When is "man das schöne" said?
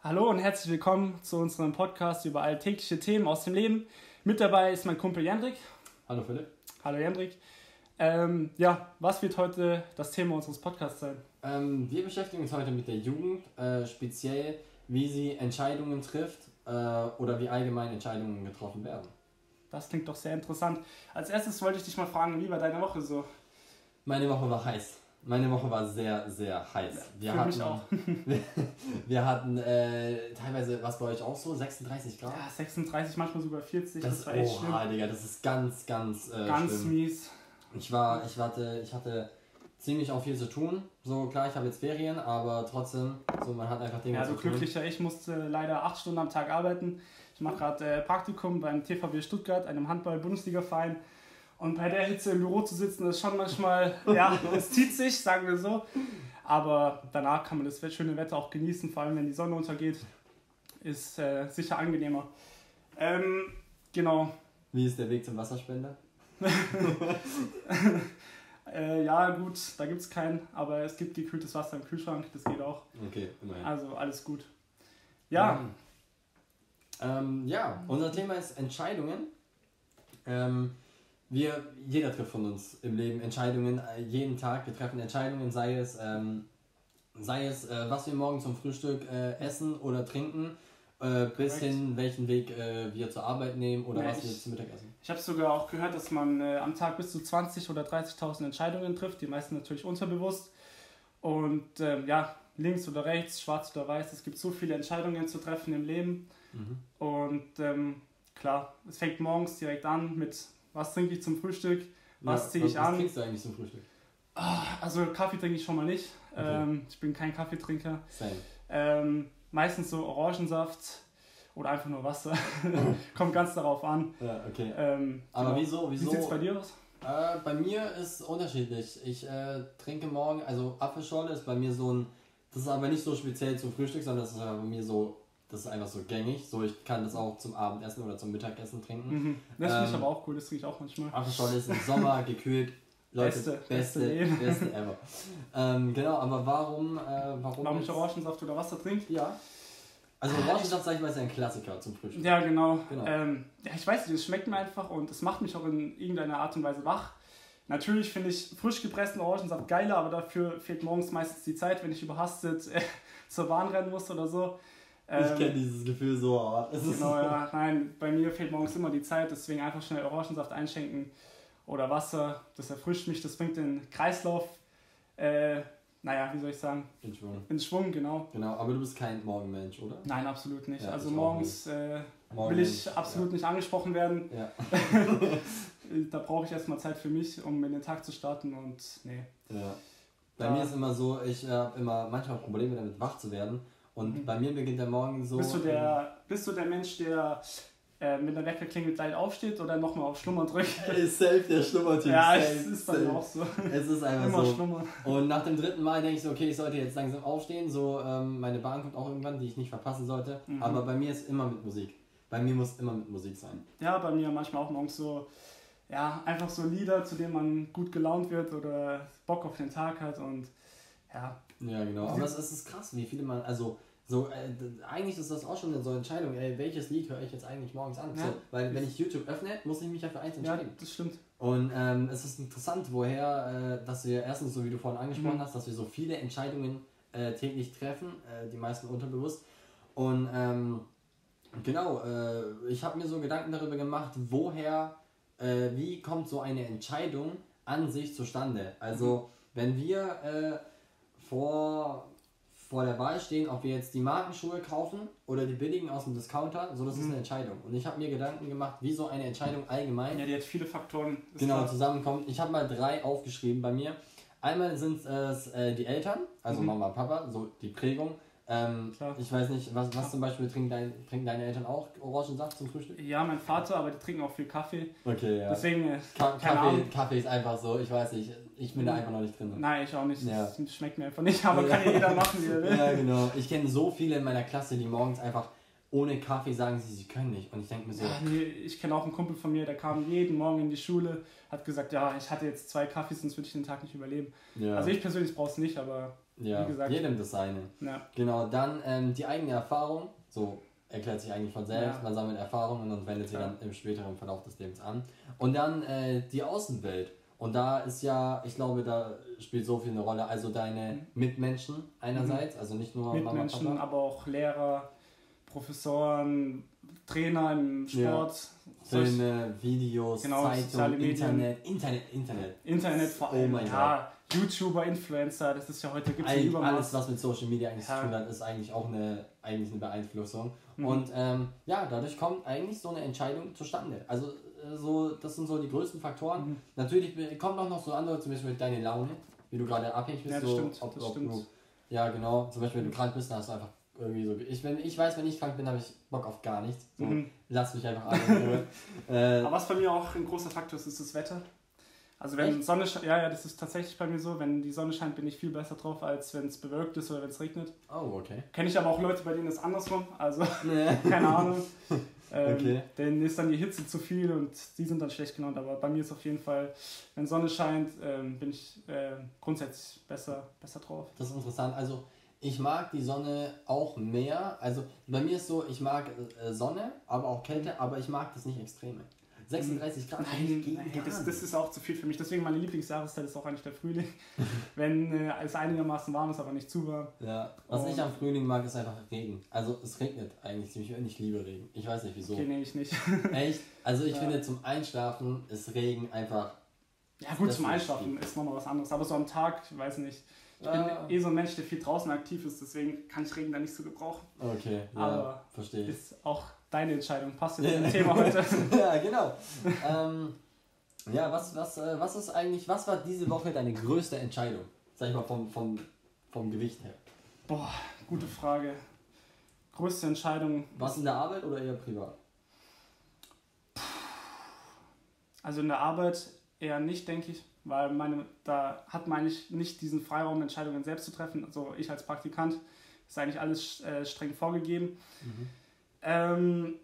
57.58-58.16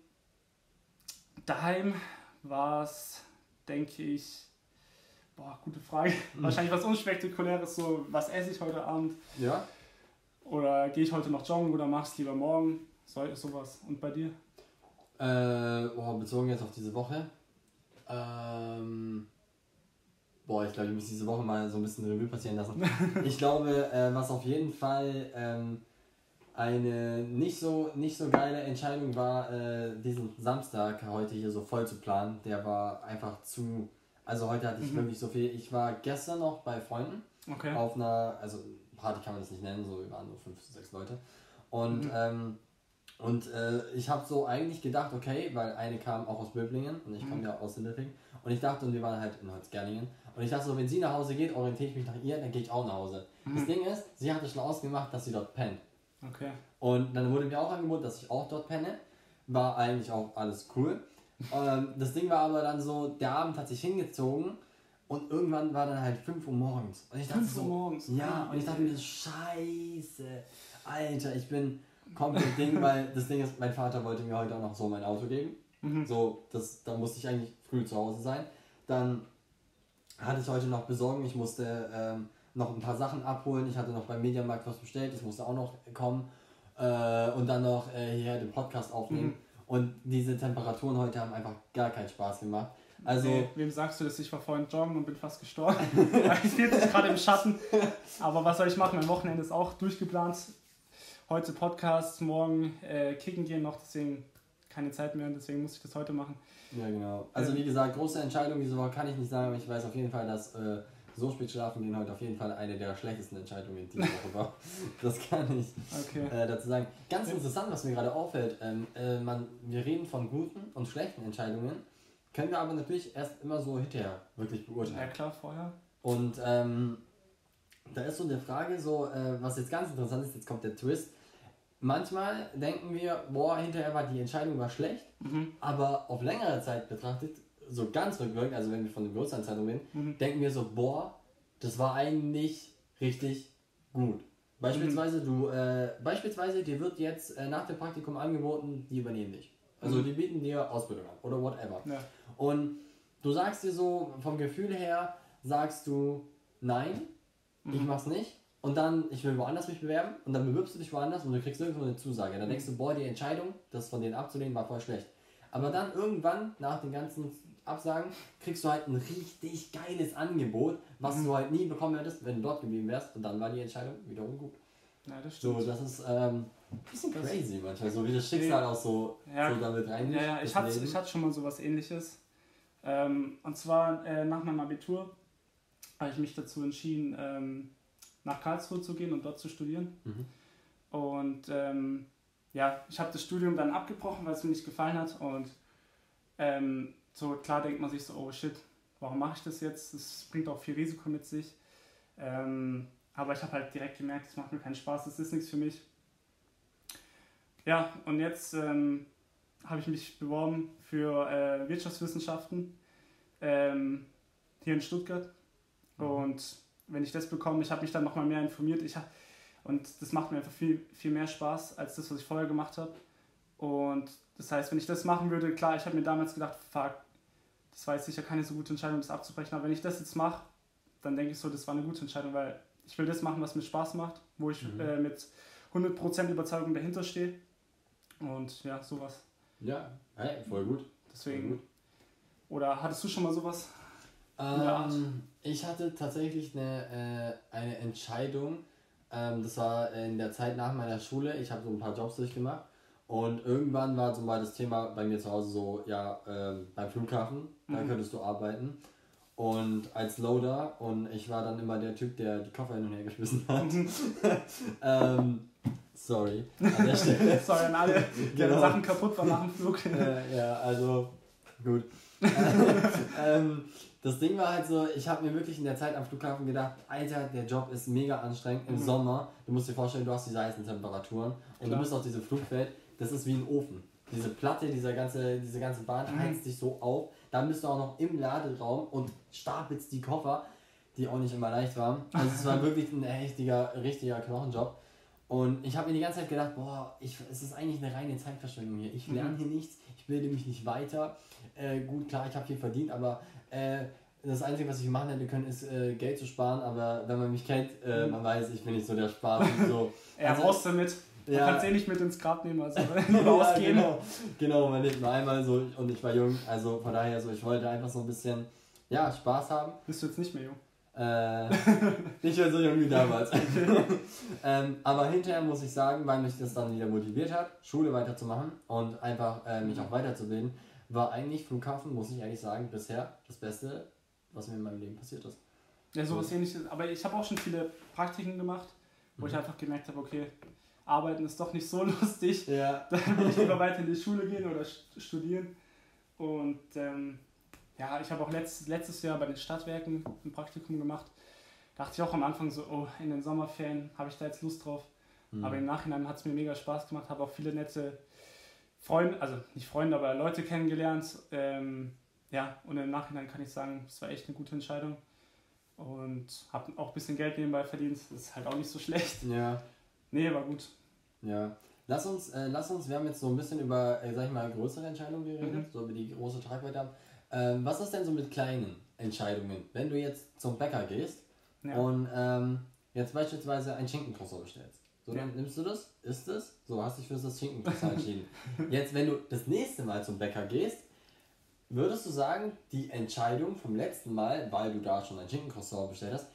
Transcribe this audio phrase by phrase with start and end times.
[1.47, 1.95] daheim
[2.43, 3.23] war es,
[3.69, 4.47] denke ich,
[5.37, 6.13] boah, gute Frage.
[6.35, 9.67] Wahrscheinlich was unspektakuläres, so was esse ich heute Abend Ja.
[10.45, 13.81] oder gehe ich heute noch joggen oder mach es lieber morgen, so, sowas.
[13.87, 14.27] Und bei dir?
[15.19, 17.27] Äh, boah, bezogen jetzt auf diese Woche.
[18.09, 19.27] Ähm,
[20.47, 22.83] boah, ich glaube, ich muss diese Woche mal so ein bisschen Revue passieren lassen.
[23.25, 25.81] Ich glaube, äh, was auf jeden Fall ähm,
[26.55, 31.87] eine nicht so, nicht so geile Entscheidung war, äh, diesen Samstag heute hier so voll
[31.87, 32.41] zu planen.
[32.45, 33.89] Der war einfach zu.
[34.25, 34.97] Also heute hatte ich Mhm.
[34.99, 35.47] wirklich so viel.
[35.51, 37.23] Ich war gestern noch bei Freunden
[37.53, 37.75] Okay.
[37.75, 38.59] auf einer, also
[38.97, 41.19] Party kann man das nicht nennen, so wir waren nur fünf, sechs Leute.
[41.71, 42.11] Und, Mhm.
[42.15, 42.59] ähm,
[43.19, 47.15] und äh, ich habe so eigentlich gedacht, okay, weil eine kam auch aus Böblingen und
[47.15, 47.45] ich komme Mhm.
[47.45, 48.13] ja aus Sindelfing.
[48.45, 50.09] Und ich dachte, und wir waren halt in Holzgerlingen.
[50.37, 52.51] Und ich dachte so, wenn sie nach Hause geht, orientiere ich mich nach ihr, dann
[52.51, 53.27] gehe ich auch nach Hause.
[53.45, 53.67] Das Mhm.
[53.67, 55.79] Ding ist, sie hatte schon ausgemacht, dass sie dort pennt.
[56.33, 56.51] Okay.
[56.81, 58.99] Und dann wurde mir auch angeboten, dass ich auch dort penne.
[59.47, 61.03] War eigentlich auch alles cool.
[61.53, 64.57] ähm, das Ding war aber dann so, der Abend hat sich hingezogen
[65.09, 67.07] und irgendwann war dann halt 5 Uhr morgens.
[67.13, 68.09] Und ich dachte 5 Uhr so, morgens.
[68.09, 70.25] ja, und ich dachte mir so, scheiße,
[70.85, 71.81] Alter, ich bin
[72.15, 75.05] komplett Ding, weil das Ding ist, mein Vater wollte mir heute auch noch so mein
[75.05, 75.57] Auto geben.
[75.83, 76.07] Mhm.
[76.07, 78.45] So, das, da musste ich eigentlich früh zu Hause sein.
[78.87, 79.23] Dann
[80.19, 83.69] hatte ich heute noch besorgen, ich musste ähm, noch ein paar Sachen abholen.
[83.69, 86.29] Ich hatte noch beim Mediamarkt was bestellt, das musste auch noch kommen.
[86.77, 89.29] Äh, und dann noch äh, hier den Podcast aufnehmen.
[89.29, 89.35] Mhm.
[89.67, 92.69] Und diese Temperaturen heute haben einfach gar keinen Spaß gemacht.
[93.05, 94.19] Also, Nee, wem sagst du das?
[94.19, 95.77] Ich war vorhin joggen und bin fast gestorben.
[96.45, 97.59] ich sitze gerade im Schatten.
[98.21, 98.99] Aber was soll ich machen?
[98.99, 100.37] Mein Wochenende ist auch durchgeplant.
[101.29, 104.25] Heute Podcast, morgen äh, kicken gehen noch, deswegen
[104.69, 105.29] keine Zeit mehr.
[105.31, 106.35] Deswegen muss ich das heute machen.
[106.73, 107.29] ja genau.
[107.33, 107.59] Also Ähm.
[107.59, 110.11] wie gesagt, große Entscheidung diese Woche kann ich nicht sagen, aber ich weiß auf jeden
[110.11, 110.83] Fall, dass äh,
[111.17, 114.55] so spät schlafen gehen heute auf jeden Fall eine der schlechtesten Entscheidungen diese Woche war.
[115.03, 115.67] Das kann ich
[116.09, 116.27] Okay.
[116.27, 116.87] äh, dazu sagen.
[117.09, 121.25] Ganz interessant, was mir gerade auffällt, ähm, äh, man, wir reden von guten und schlechten
[121.25, 121.77] Entscheidungen,
[122.33, 125.11] können wir aber natürlich erst immer so hinterher wirklich Ja beurteilen.
[125.13, 125.73] klar, vorher.
[126.03, 126.99] Und ähm,
[127.95, 130.75] da ist so eine Frage, so, äh, was jetzt ganz interessant ist, jetzt kommt der
[130.75, 131.11] Twist.
[131.81, 135.53] Manchmal denken wir, boah, hinterher war die Entscheidung war schlecht, Mhm.
[135.61, 137.37] aber auf längere Zeit betrachtet,
[137.71, 140.19] so ganz rückwirkend, also wenn wir von den Großanzeitung reden, Mhm.
[140.19, 141.15] denken wir so, boah,
[141.61, 143.51] das war eigentlich richtig
[143.93, 144.21] gut.
[144.61, 149.53] Beispielsweise, du, äh, beispielsweise, dir wird jetzt äh, nach dem Praktikum angeboten, die übernehmen dich.
[149.81, 150.05] Also Mhm.
[150.05, 151.83] die bieten dir Ausbildung an oder whatever.
[151.85, 151.99] Ja.
[152.37, 152.79] Und
[153.23, 156.29] du sagst dir so, vom Gefühl her, sagst du,
[156.61, 157.03] nein,
[157.71, 157.87] ich Mhm.
[157.87, 158.41] mach's nicht.
[158.63, 161.41] und dann, ich will woanders mich bewerben und dann bewirbst du dich woanders und du
[161.43, 162.39] kriegst irgendwo eine Zusage.
[162.39, 165.07] Dann denkst du, boah, die Entscheidung, das von denen abzulehnen, war voll schlecht.
[165.51, 167.31] Aber dann irgendwann, nach den ganzen
[167.67, 171.25] Absagen, kriegst du halt ein richtig geiles Angebot, was Mhm.
[171.25, 173.15] du halt nie bekommen hättest, wenn du dort geblieben wärst.
[173.17, 174.55] Und dann war die Entscheidung wiederum gut.
[175.07, 175.69] Ja, das So, stimmt.
[175.69, 179.53] das ist ähm, ein bisschen crazy manchmal, so wie das Schicksal auch so, Ja.
[179.55, 180.11] so damit rein.
[180.13, 182.19] Ja, ja, ich hatte, ich hatte schon mal sowas ähnliches.
[182.83, 185.15] Ähm, und zwar äh, nach meinem Abitur
[186.01, 187.71] habe ich mich dazu entschieden, ähm,
[188.25, 189.97] nach Karlsruhe zu gehen und dort zu studieren.
[190.05, 190.27] Mhm.
[190.91, 192.07] Und ähm,
[192.53, 195.21] ja, ich habe das Studium dann abgebrochen, weil es mir nicht gefallen hat.
[195.21, 195.49] Und
[196.39, 198.57] ähm, so klar denkt man sich so, oh shit,
[199.01, 199.95] warum mache ich das jetzt?
[199.95, 201.55] Das bringt auch viel Risiko mit sich.
[202.19, 205.49] Ähm, aber ich habe halt direkt gemerkt, es macht mir keinen Spaß, das ist nichts
[205.49, 205.81] für mich.
[207.65, 209.07] Ja, und jetzt ähm,
[209.65, 212.77] habe ich mich beworben für äh, Wirtschaftswissenschaften
[213.41, 214.07] ähm,
[214.63, 215.33] hier in Stuttgart.
[215.97, 216.07] Mhm.
[216.07, 216.57] Und
[216.89, 218.83] wenn ich das bekomme, ich habe mich dann nochmal mehr informiert.
[218.83, 219.09] Ich hab,
[219.63, 222.77] und das macht mir einfach viel, viel mehr Spaß als das, was ich vorher gemacht
[222.77, 222.95] habe.
[223.57, 227.04] Und das heißt, wenn ich das machen würde, klar, ich habe mir damals gedacht, fuck,
[227.75, 229.55] das war jetzt sicher keine so gute Entscheidung, das abzubrechen.
[229.55, 230.43] Aber wenn ich das jetzt mache,
[231.03, 233.55] dann denke ich so, das war eine gute Entscheidung, weil ich will das machen, was
[233.55, 234.81] mir Spaß macht, wo ich Mhm.
[234.81, 235.27] äh, mit
[235.73, 237.35] 100% Überzeugung dahinter stehe.
[238.21, 239.23] Und ja, sowas.
[239.61, 240.79] Ja, hey, voll gut.
[240.81, 241.49] Voll Deswegen.
[241.51, 241.61] gut.
[242.49, 243.69] Oder hattest du schon mal sowas?
[244.39, 248.65] Ähm, ich hatte tatsächlich eine, äh, eine Entscheidung.
[249.11, 251.37] Ähm, das war in der Zeit nach meiner Schule.
[251.39, 252.65] Ich habe so ein paar Jobs durchgemacht.
[253.15, 256.91] Und irgendwann war zum Beispiel das Thema bei mir zu Hause so, ja, ähm, beim
[256.91, 257.87] Flughafen, da Mhm.
[257.89, 258.77] könntest du arbeiten.
[259.37, 262.93] Und als Loader, und ich war dann immer der Typ, der die Koffer hin und
[262.93, 263.67] her geschmissen hat.
[264.83, 265.49] ähm,
[265.95, 267.39] sorry, an der Stelle.
[267.39, 268.61] Sorry an alle, deren Genau.
[268.61, 269.87] Sachen kaputt waren nach dem Flug.
[269.87, 271.09] äh, ja, also
[271.65, 271.85] gut.
[273.25, 273.65] ähm,
[274.03, 276.75] das Ding war halt so, ich habe mir wirklich in der Zeit am Flughafen gedacht,
[276.89, 278.83] Alter, der Job ist mega anstrengend im Mhm.
[278.85, 279.29] Sommer.
[279.47, 281.71] Du musst dir vorstellen, du hast diese heißen Temperaturen und Klar.
[281.71, 282.69] du bist auf diesem Flugfeld,
[282.99, 283.83] das ist wie ein Ofen.
[284.13, 286.19] Diese Platte, dieser ganze, diese ganze Bahn Mhm.
[286.21, 287.09] heizt dich so auf.
[287.31, 290.45] Dann bist du auch noch im Laderaum und stapelst die Koffer,
[290.97, 292.03] die auch nicht immer leicht waren.
[292.13, 294.77] Also es war wirklich ein richtiger, richtiger Knochenjob.
[295.27, 298.17] Und ich habe mir die ganze Zeit gedacht, boah, ich, es ist eigentlich eine reine
[298.17, 298.93] Zeitverschwendung hier.
[298.95, 299.37] Ich lerne Mhm.
[299.39, 301.17] hier nichts, ich bilde mich nicht weiter.
[301.57, 303.21] Äh, gut, klar, ich habe viel verdient, aber
[303.51, 303.79] äh,
[304.23, 306.61] das Einzige, was ich machen hätte können, ist äh, Geld zu sparen.
[306.61, 308.13] Aber wenn man mich kennt, äh, Mhm.
[308.13, 309.47] man weiß, ich bin nicht so der Sparer.
[309.67, 309.93] So.
[310.19, 310.95] Er Also- raus damit.
[311.27, 311.47] Du Ja.
[311.47, 313.77] kannst eh nicht mit ins Grab nehmen, also lieber ja, ausgehen.
[313.77, 313.99] genau,
[314.39, 317.43] genau, man lebt nur einmal so und ich war jung, also von daher so, ich
[317.45, 318.45] wollte einfach so ein bisschen,
[318.91, 319.73] ja, Spaß haben.
[319.87, 320.57] Bist du jetzt nicht mehr jung?
[320.97, 321.49] Äh,
[322.23, 323.31] nicht mehr so jung wie damals.
[324.45, 328.53] ähm, aber hinterher muss ich sagen, weil mich das dann wieder motiviert hat, Schule weiterzumachen
[328.69, 330.53] und einfach äh, mich auch weiterzubilden,
[330.91, 333.89] war eigentlich Flughafen, muss ich ehrlich sagen, bisher das Beste,
[334.33, 335.39] was mir in meinem Leben passiert ist.
[335.97, 336.67] Ja, sowas ähnliches.
[336.69, 338.69] Aber ich habe auch schon viele Praktiken gemacht,
[339.17, 339.39] wo ich Mhm.
[339.39, 340.27] einfach gemerkt habe, okay,
[340.85, 342.47] arbeiten ist doch nicht so lustig.
[342.47, 342.87] Ja.
[342.91, 345.57] Dann will ich lieber weiter in die Schule gehen oder st- studieren.
[346.19, 347.19] Und ähm,
[347.79, 351.07] ja, ich habe auch letzt, letztes Jahr bei den Stadtwerken ein Praktikum gemacht.
[351.77, 354.65] Dachte ich auch am Anfang so, oh, in den Sommerferien habe ich da jetzt Lust
[354.65, 354.85] drauf.
[355.33, 355.45] Mhm.
[355.45, 357.99] Aber im Nachhinein hat es mir mega Spaß gemacht, habe auch viele nette
[358.79, 361.19] Freunde, also nicht Freunde, aber Leute kennengelernt.
[361.33, 361.93] Ähm,
[362.31, 364.97] ja, und im Nachhinein kann ich sagen, es war echt eine gute Entscheidung.
[365.77, 367.99] Und habe auch ein bisschen Geld nebenbei verdient.
[367.99, 369.25] Das ist halt auch nicht so schlecht.
[369.25, 369.61] Ja.
[370.15, 370.69] Nee, war gut.
[371.23, 371.57] Ja.
[371.89, 374.31] Lass uns, äh, lass uns, wir haben jetzt so ein bisschen über, äh, sag ich
[374.33, 375.67] mal, größere Entscheidungen geredet, Mhm.
[375.73, 376.91] so über die große Tragweite haben.
[377.33, 379.69] Ähm, was ist denn so mit kleinen Entscheidungen?
[379.73, 381.19] Wenn du jetzt zum Bäcker gehst
[381.65, 381.77] Ja.
[381.77, 382.61] und ähm,
[382.95, 384.81] jetzt beispielsweise ein Schinkencroissant bestellst.
[385.05, 385.19] So, Ja.
[385.23, 388.27] dann nimmst du das, isst es, so hast dich für das Schinkencroissant entschieden.
[388.71, 390.79] Jetzt, wenn du das nächste Mal zum Bäcker gehst,
[391.69, 396.15] würdest du sagen, die Entscheidung vom letzten Mal, weil du da schon ein Schinkencroissant bestellt
[396.15, 396.29] hast,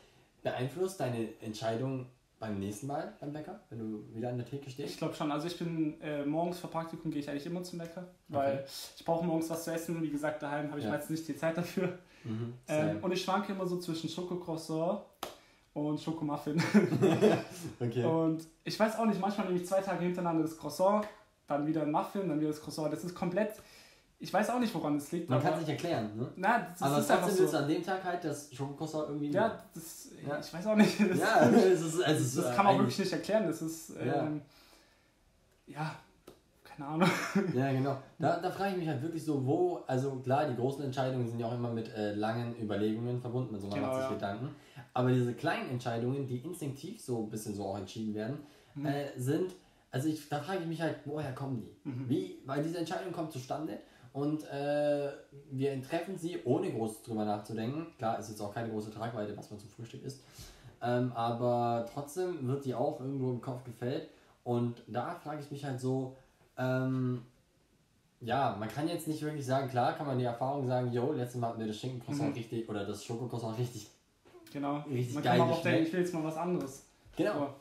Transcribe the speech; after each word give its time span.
beeinflusst 0.44 1.00
deine 1.00 1.30
Entscheidung 1.42 2.08
beim 2.40 2.60
nächsten 2.60 2.88
Mal 2.88 3.14
beim 3.20 3.34
Bäcker, 3.34 3.60
wenn 3.70 3.80
du 3.80 4.04
wieder 4.16 4.30
an 4.30 4.38
der 4.38 4.46
Theke 4.46 4.70
stehst? 4.70 4.92
Ich 4.94 4.98
glaube 4.98 5.14
schon. 5.14 5.32
Also 5.32 5.48
ich 5.48 5.58
bin 5.60 6.00
äh, 6.02 6.26
morgens 6.26 6.60
vor 6.60 6.70
Praktikum 6.70 7.12
gehe 7.12 7.22
ich 7.22 7.30
eigentlich 7.30 7.46
immer 7.46 7.64
zum 7.64 7.80
Bäcker, 7.80 8.08
weil 8.30 8.66
ich 8.98 9.04
brauche 9.06 9.26
morgens 9.26 9.50
was 9.50 9.64
zu 9.66 9.72
essen. 9.74 10.02
Wie 10.02 10.10
gesagt, 10.10 10.42
daheim 10.42 10.70
habe 10.70 10.80
ich 10.80 10.86
Ja. 10.86 10.92
meistens 10.92 11.12
nicht 11.20 11.28
die 11.28 11.36
Zeit 11.36 11.58
dafür. 11.58 11.98
Mhm, 12.24 12.54
Ähm, 12.68 12.98
und 13.02 13.12
ich 13.12 13.22
schwanke 13.24 13.52
immer 13.54 13.66
so 13.66 13.78
zwischen 13.80 14.10
Schokocroissant 14.10 15.02
und 15.74 16.00
Schokomuffin. 16.02 16.62
okay. 17.80 18.06
Und 18.06 18.46
ich 18.64 18.80
weiß 18.80 18.98
auch 19.00 19.06
nicht, 19.06 19.20
manchmal 19.20 19.48
nehme 19.48 19.60
ich 19.60 19.68
zwei 19.68 19.82
Tage 19.82 20.04
hintereinander 20.04 20.44
das 20.44 20.58
Croissant, 20.58 21.06
dann 21.48 21.66
wieder 21.68 21.84
ein 21.84 21.92
Muffin, 21.92 22.28
dann 22.30 22.40
wieder 22.40 22.50
das 22.52 22.62
Croissant. 22.62 22.92
Das 22.94 23.04
ist 23.04 23.16
komplett. 23.16 23.54
Ich 24.22 24.34
weiß 24.34 24.50
auch 24.50 24.60
nicht, 24.60 24.74
woran 24.76 24.96
das 24.96 25.12
liegt. 25.14 25.30
Man 25.30 25.42
kann 25.42 25.54
es 25.54 25.60
nicht 25.62 25.70
erklären, 25.70 26.12
ne? 26.18 26.30
Na, 26.36 26.60
das 26.72 26.82
Aber 26.82 27.00
ist 27.00 27.10
einfach 27.10 27.24
trotzdem 27.28 27.40
willst 27.40 27.54
du 27.54 27.58
so. 27.58 27.64
an 27.64 27.70
dem 27.70 27.84
Tag 27.84 28.04
halt 28.04 28.24
das 28.26 28.54
Schokokroissant 28.54 29.06
irgendwie 29.08 29.32
Ja, 29.32 29.58
das, 29.74 30.10
Ja. 30.28 30.40
ich 30.40 30.54
weiß 30.54 30.68
auch 30.68 30.76
nicht. 30.76 31.00
Das, 31.10 31.20
ja, 31.20 31.50
es 31.50 31.82
ist, 31.82 32.00
es 32.00 32.22
ist 32.22 32.38
das 32.38 32.46
äh, 32.52 32.56
kann 32.56 32.66
man 32.66 32.78
wirklich 32.80 33.00
nicht 33.00 33.14
erklären. 33.14 33.48
Das 33.48 33.62
ist, 33.62 33.92
Ja. 33.96 34.26
ähm, 34.26 34.42
ja, 35.68 35.96
keine 36.66 36.86
Ahnung. 36.90 37.10
Ja, 37.54 37.72
genau. 37.72 37.98
Da, 38.18 38.40
da 38.42 38.52
frage 38.52 38.72
ich 38.72 38.78
mich 38.80 38.88
halt 38.90 39.02
wirklich 39.02 39.24
so, 39.24 39.46
wo, 39.46 39.84
also 39.88 40.12
klar, 40.18 40.48
die 40.50 40.56
großen 40.56 40.84
Entscheidungen 40.84 41.26
sind 41.28 41.40
ja 41.40 41.48
auch 41.48 41.54
immer 41.54 41.72
mit 41.72 41.88
äh, 41.94 42.14
langen 42.14 42.56
Überlegungen 42.62 43.22
verbunden, 43.22 43.56
also 43.56 43.68
man 43.68 43.76
Genau, 43.80 43.88
macht 43.88 44.02
sich. 44.02 44.10
Gedanken. 44.10 44.50
Aber 44.94 45.12
diese 45.12 45.34
kleinen 45.34 45.70
Entscheidungen, 45.70 46.28
die 46.28 46.40
instinktiv 46.40 47.02
so 47.02 47.24
ein 47.24 47.30
bisschen 47.30 47.56
so 47.56 47.64
auch 47.66 47.78
entschieden 47.78 48.14
werden, 48.16 48.40
Mhm. 48.76 48.86
äh, 48.86 49.06
sind, 49.18 49.52
also 49.92 50.10
ich, 50.10 50.28
da 50.30 50.40
frage 50.42 50.60
ich 50.60 50.68
mich 50.68 50.82
halt, 50.82 50.98
woher 51.06 51.34
kommen 51.34 51.62
die? 51.62 51.90
Mhm. 51.90 52.10
Wie, 52.10 52.40
weil 52.46 52.62
diese 52.62 52.78
Entscheidung 52.80 53.12
kommt 53.14 53.32
zustande 53.32 53.80
und 54.14 54.44
äh, 54.50 55.12
wir 55.52 55.82
treffen 55.84 56.18
sie, 56.18 56.40
ohne 56.44 56.72
groß 56.72 57.04
drüber 57.04 57.26
nachzudenken. 57.26 57.88
Klar, 57.98 58.18
ist 58.20 58.30
jetzt 58.30 58.42
auch 58.42 58.54
keine 58.54 58.70
große 58.70 58.92
Tragweite, 58.92 59.36
was 59.38 59.50
man 59.52 59.60
zum 59.60 59.70
Frühstück 59.70 60.04
isst. 60.04 60.22
ähm, 60.82 61.12
aber 61.14 61.86
trotzdem 61.94 62.48
wird 62.48 62.66
die 62.66 62.74
auch 62.74 63.00
irgendwo 63.00 63.30
im 63.32 63.42
Kopf 63.42 63.64
gefällt. 63.66 64.10
Und 64.44 64.82
da 64.88 65.14
frage 65.16 65.42
ich 65.42 65.52
mich 65.52 65.64
halt 65.66 65.80
so, 65.80 66.16
ähm, 66.58 67.22
ja, 68.22 68.56
man 68.60 68.68
kann 68.70 68.88
jetzt 68.88 69.08
nicht 69.08 69.22
wirklich 69.22 69.46
sagen, 69.46 69.70
klar 69.70 69.94
kann 69.94 70.08
man 70.08 70.18
die 70.18 70.26
Erfahrung 70.26 70.68
sagen, 70.68 70.92
yo, 70.92 71.12
letztes 71.14 71.40
Mal 71.40 71.50
hatten 71.50 71.60
wir 71.60 71.68
das 71.68 71.78
Schinkencroissant 71.78 72.30
Mhm. 72.30 72.36
richtig, 72.36 72.68
oder 72.70 72.86
das 72.86 73.04
Schokocroissant 73.04 73.58
richtig, 73.58 73.90
Genau. 74.52 74.80
richtig 74.90 75.14
Man 75.16 75.24
geil 75.24 75.38
kann 75.38 75.48
aber 75.48 75.58
auch 75.58 75.62
denken, 75.62 75.84
ich 75.88 75.94
will 75.94 76.00
jetzt 76.02 76.14
mal 76.14 76.24
was 76.24 76.36
anderes. 76.38 76.86
Genau. 77.16 77.54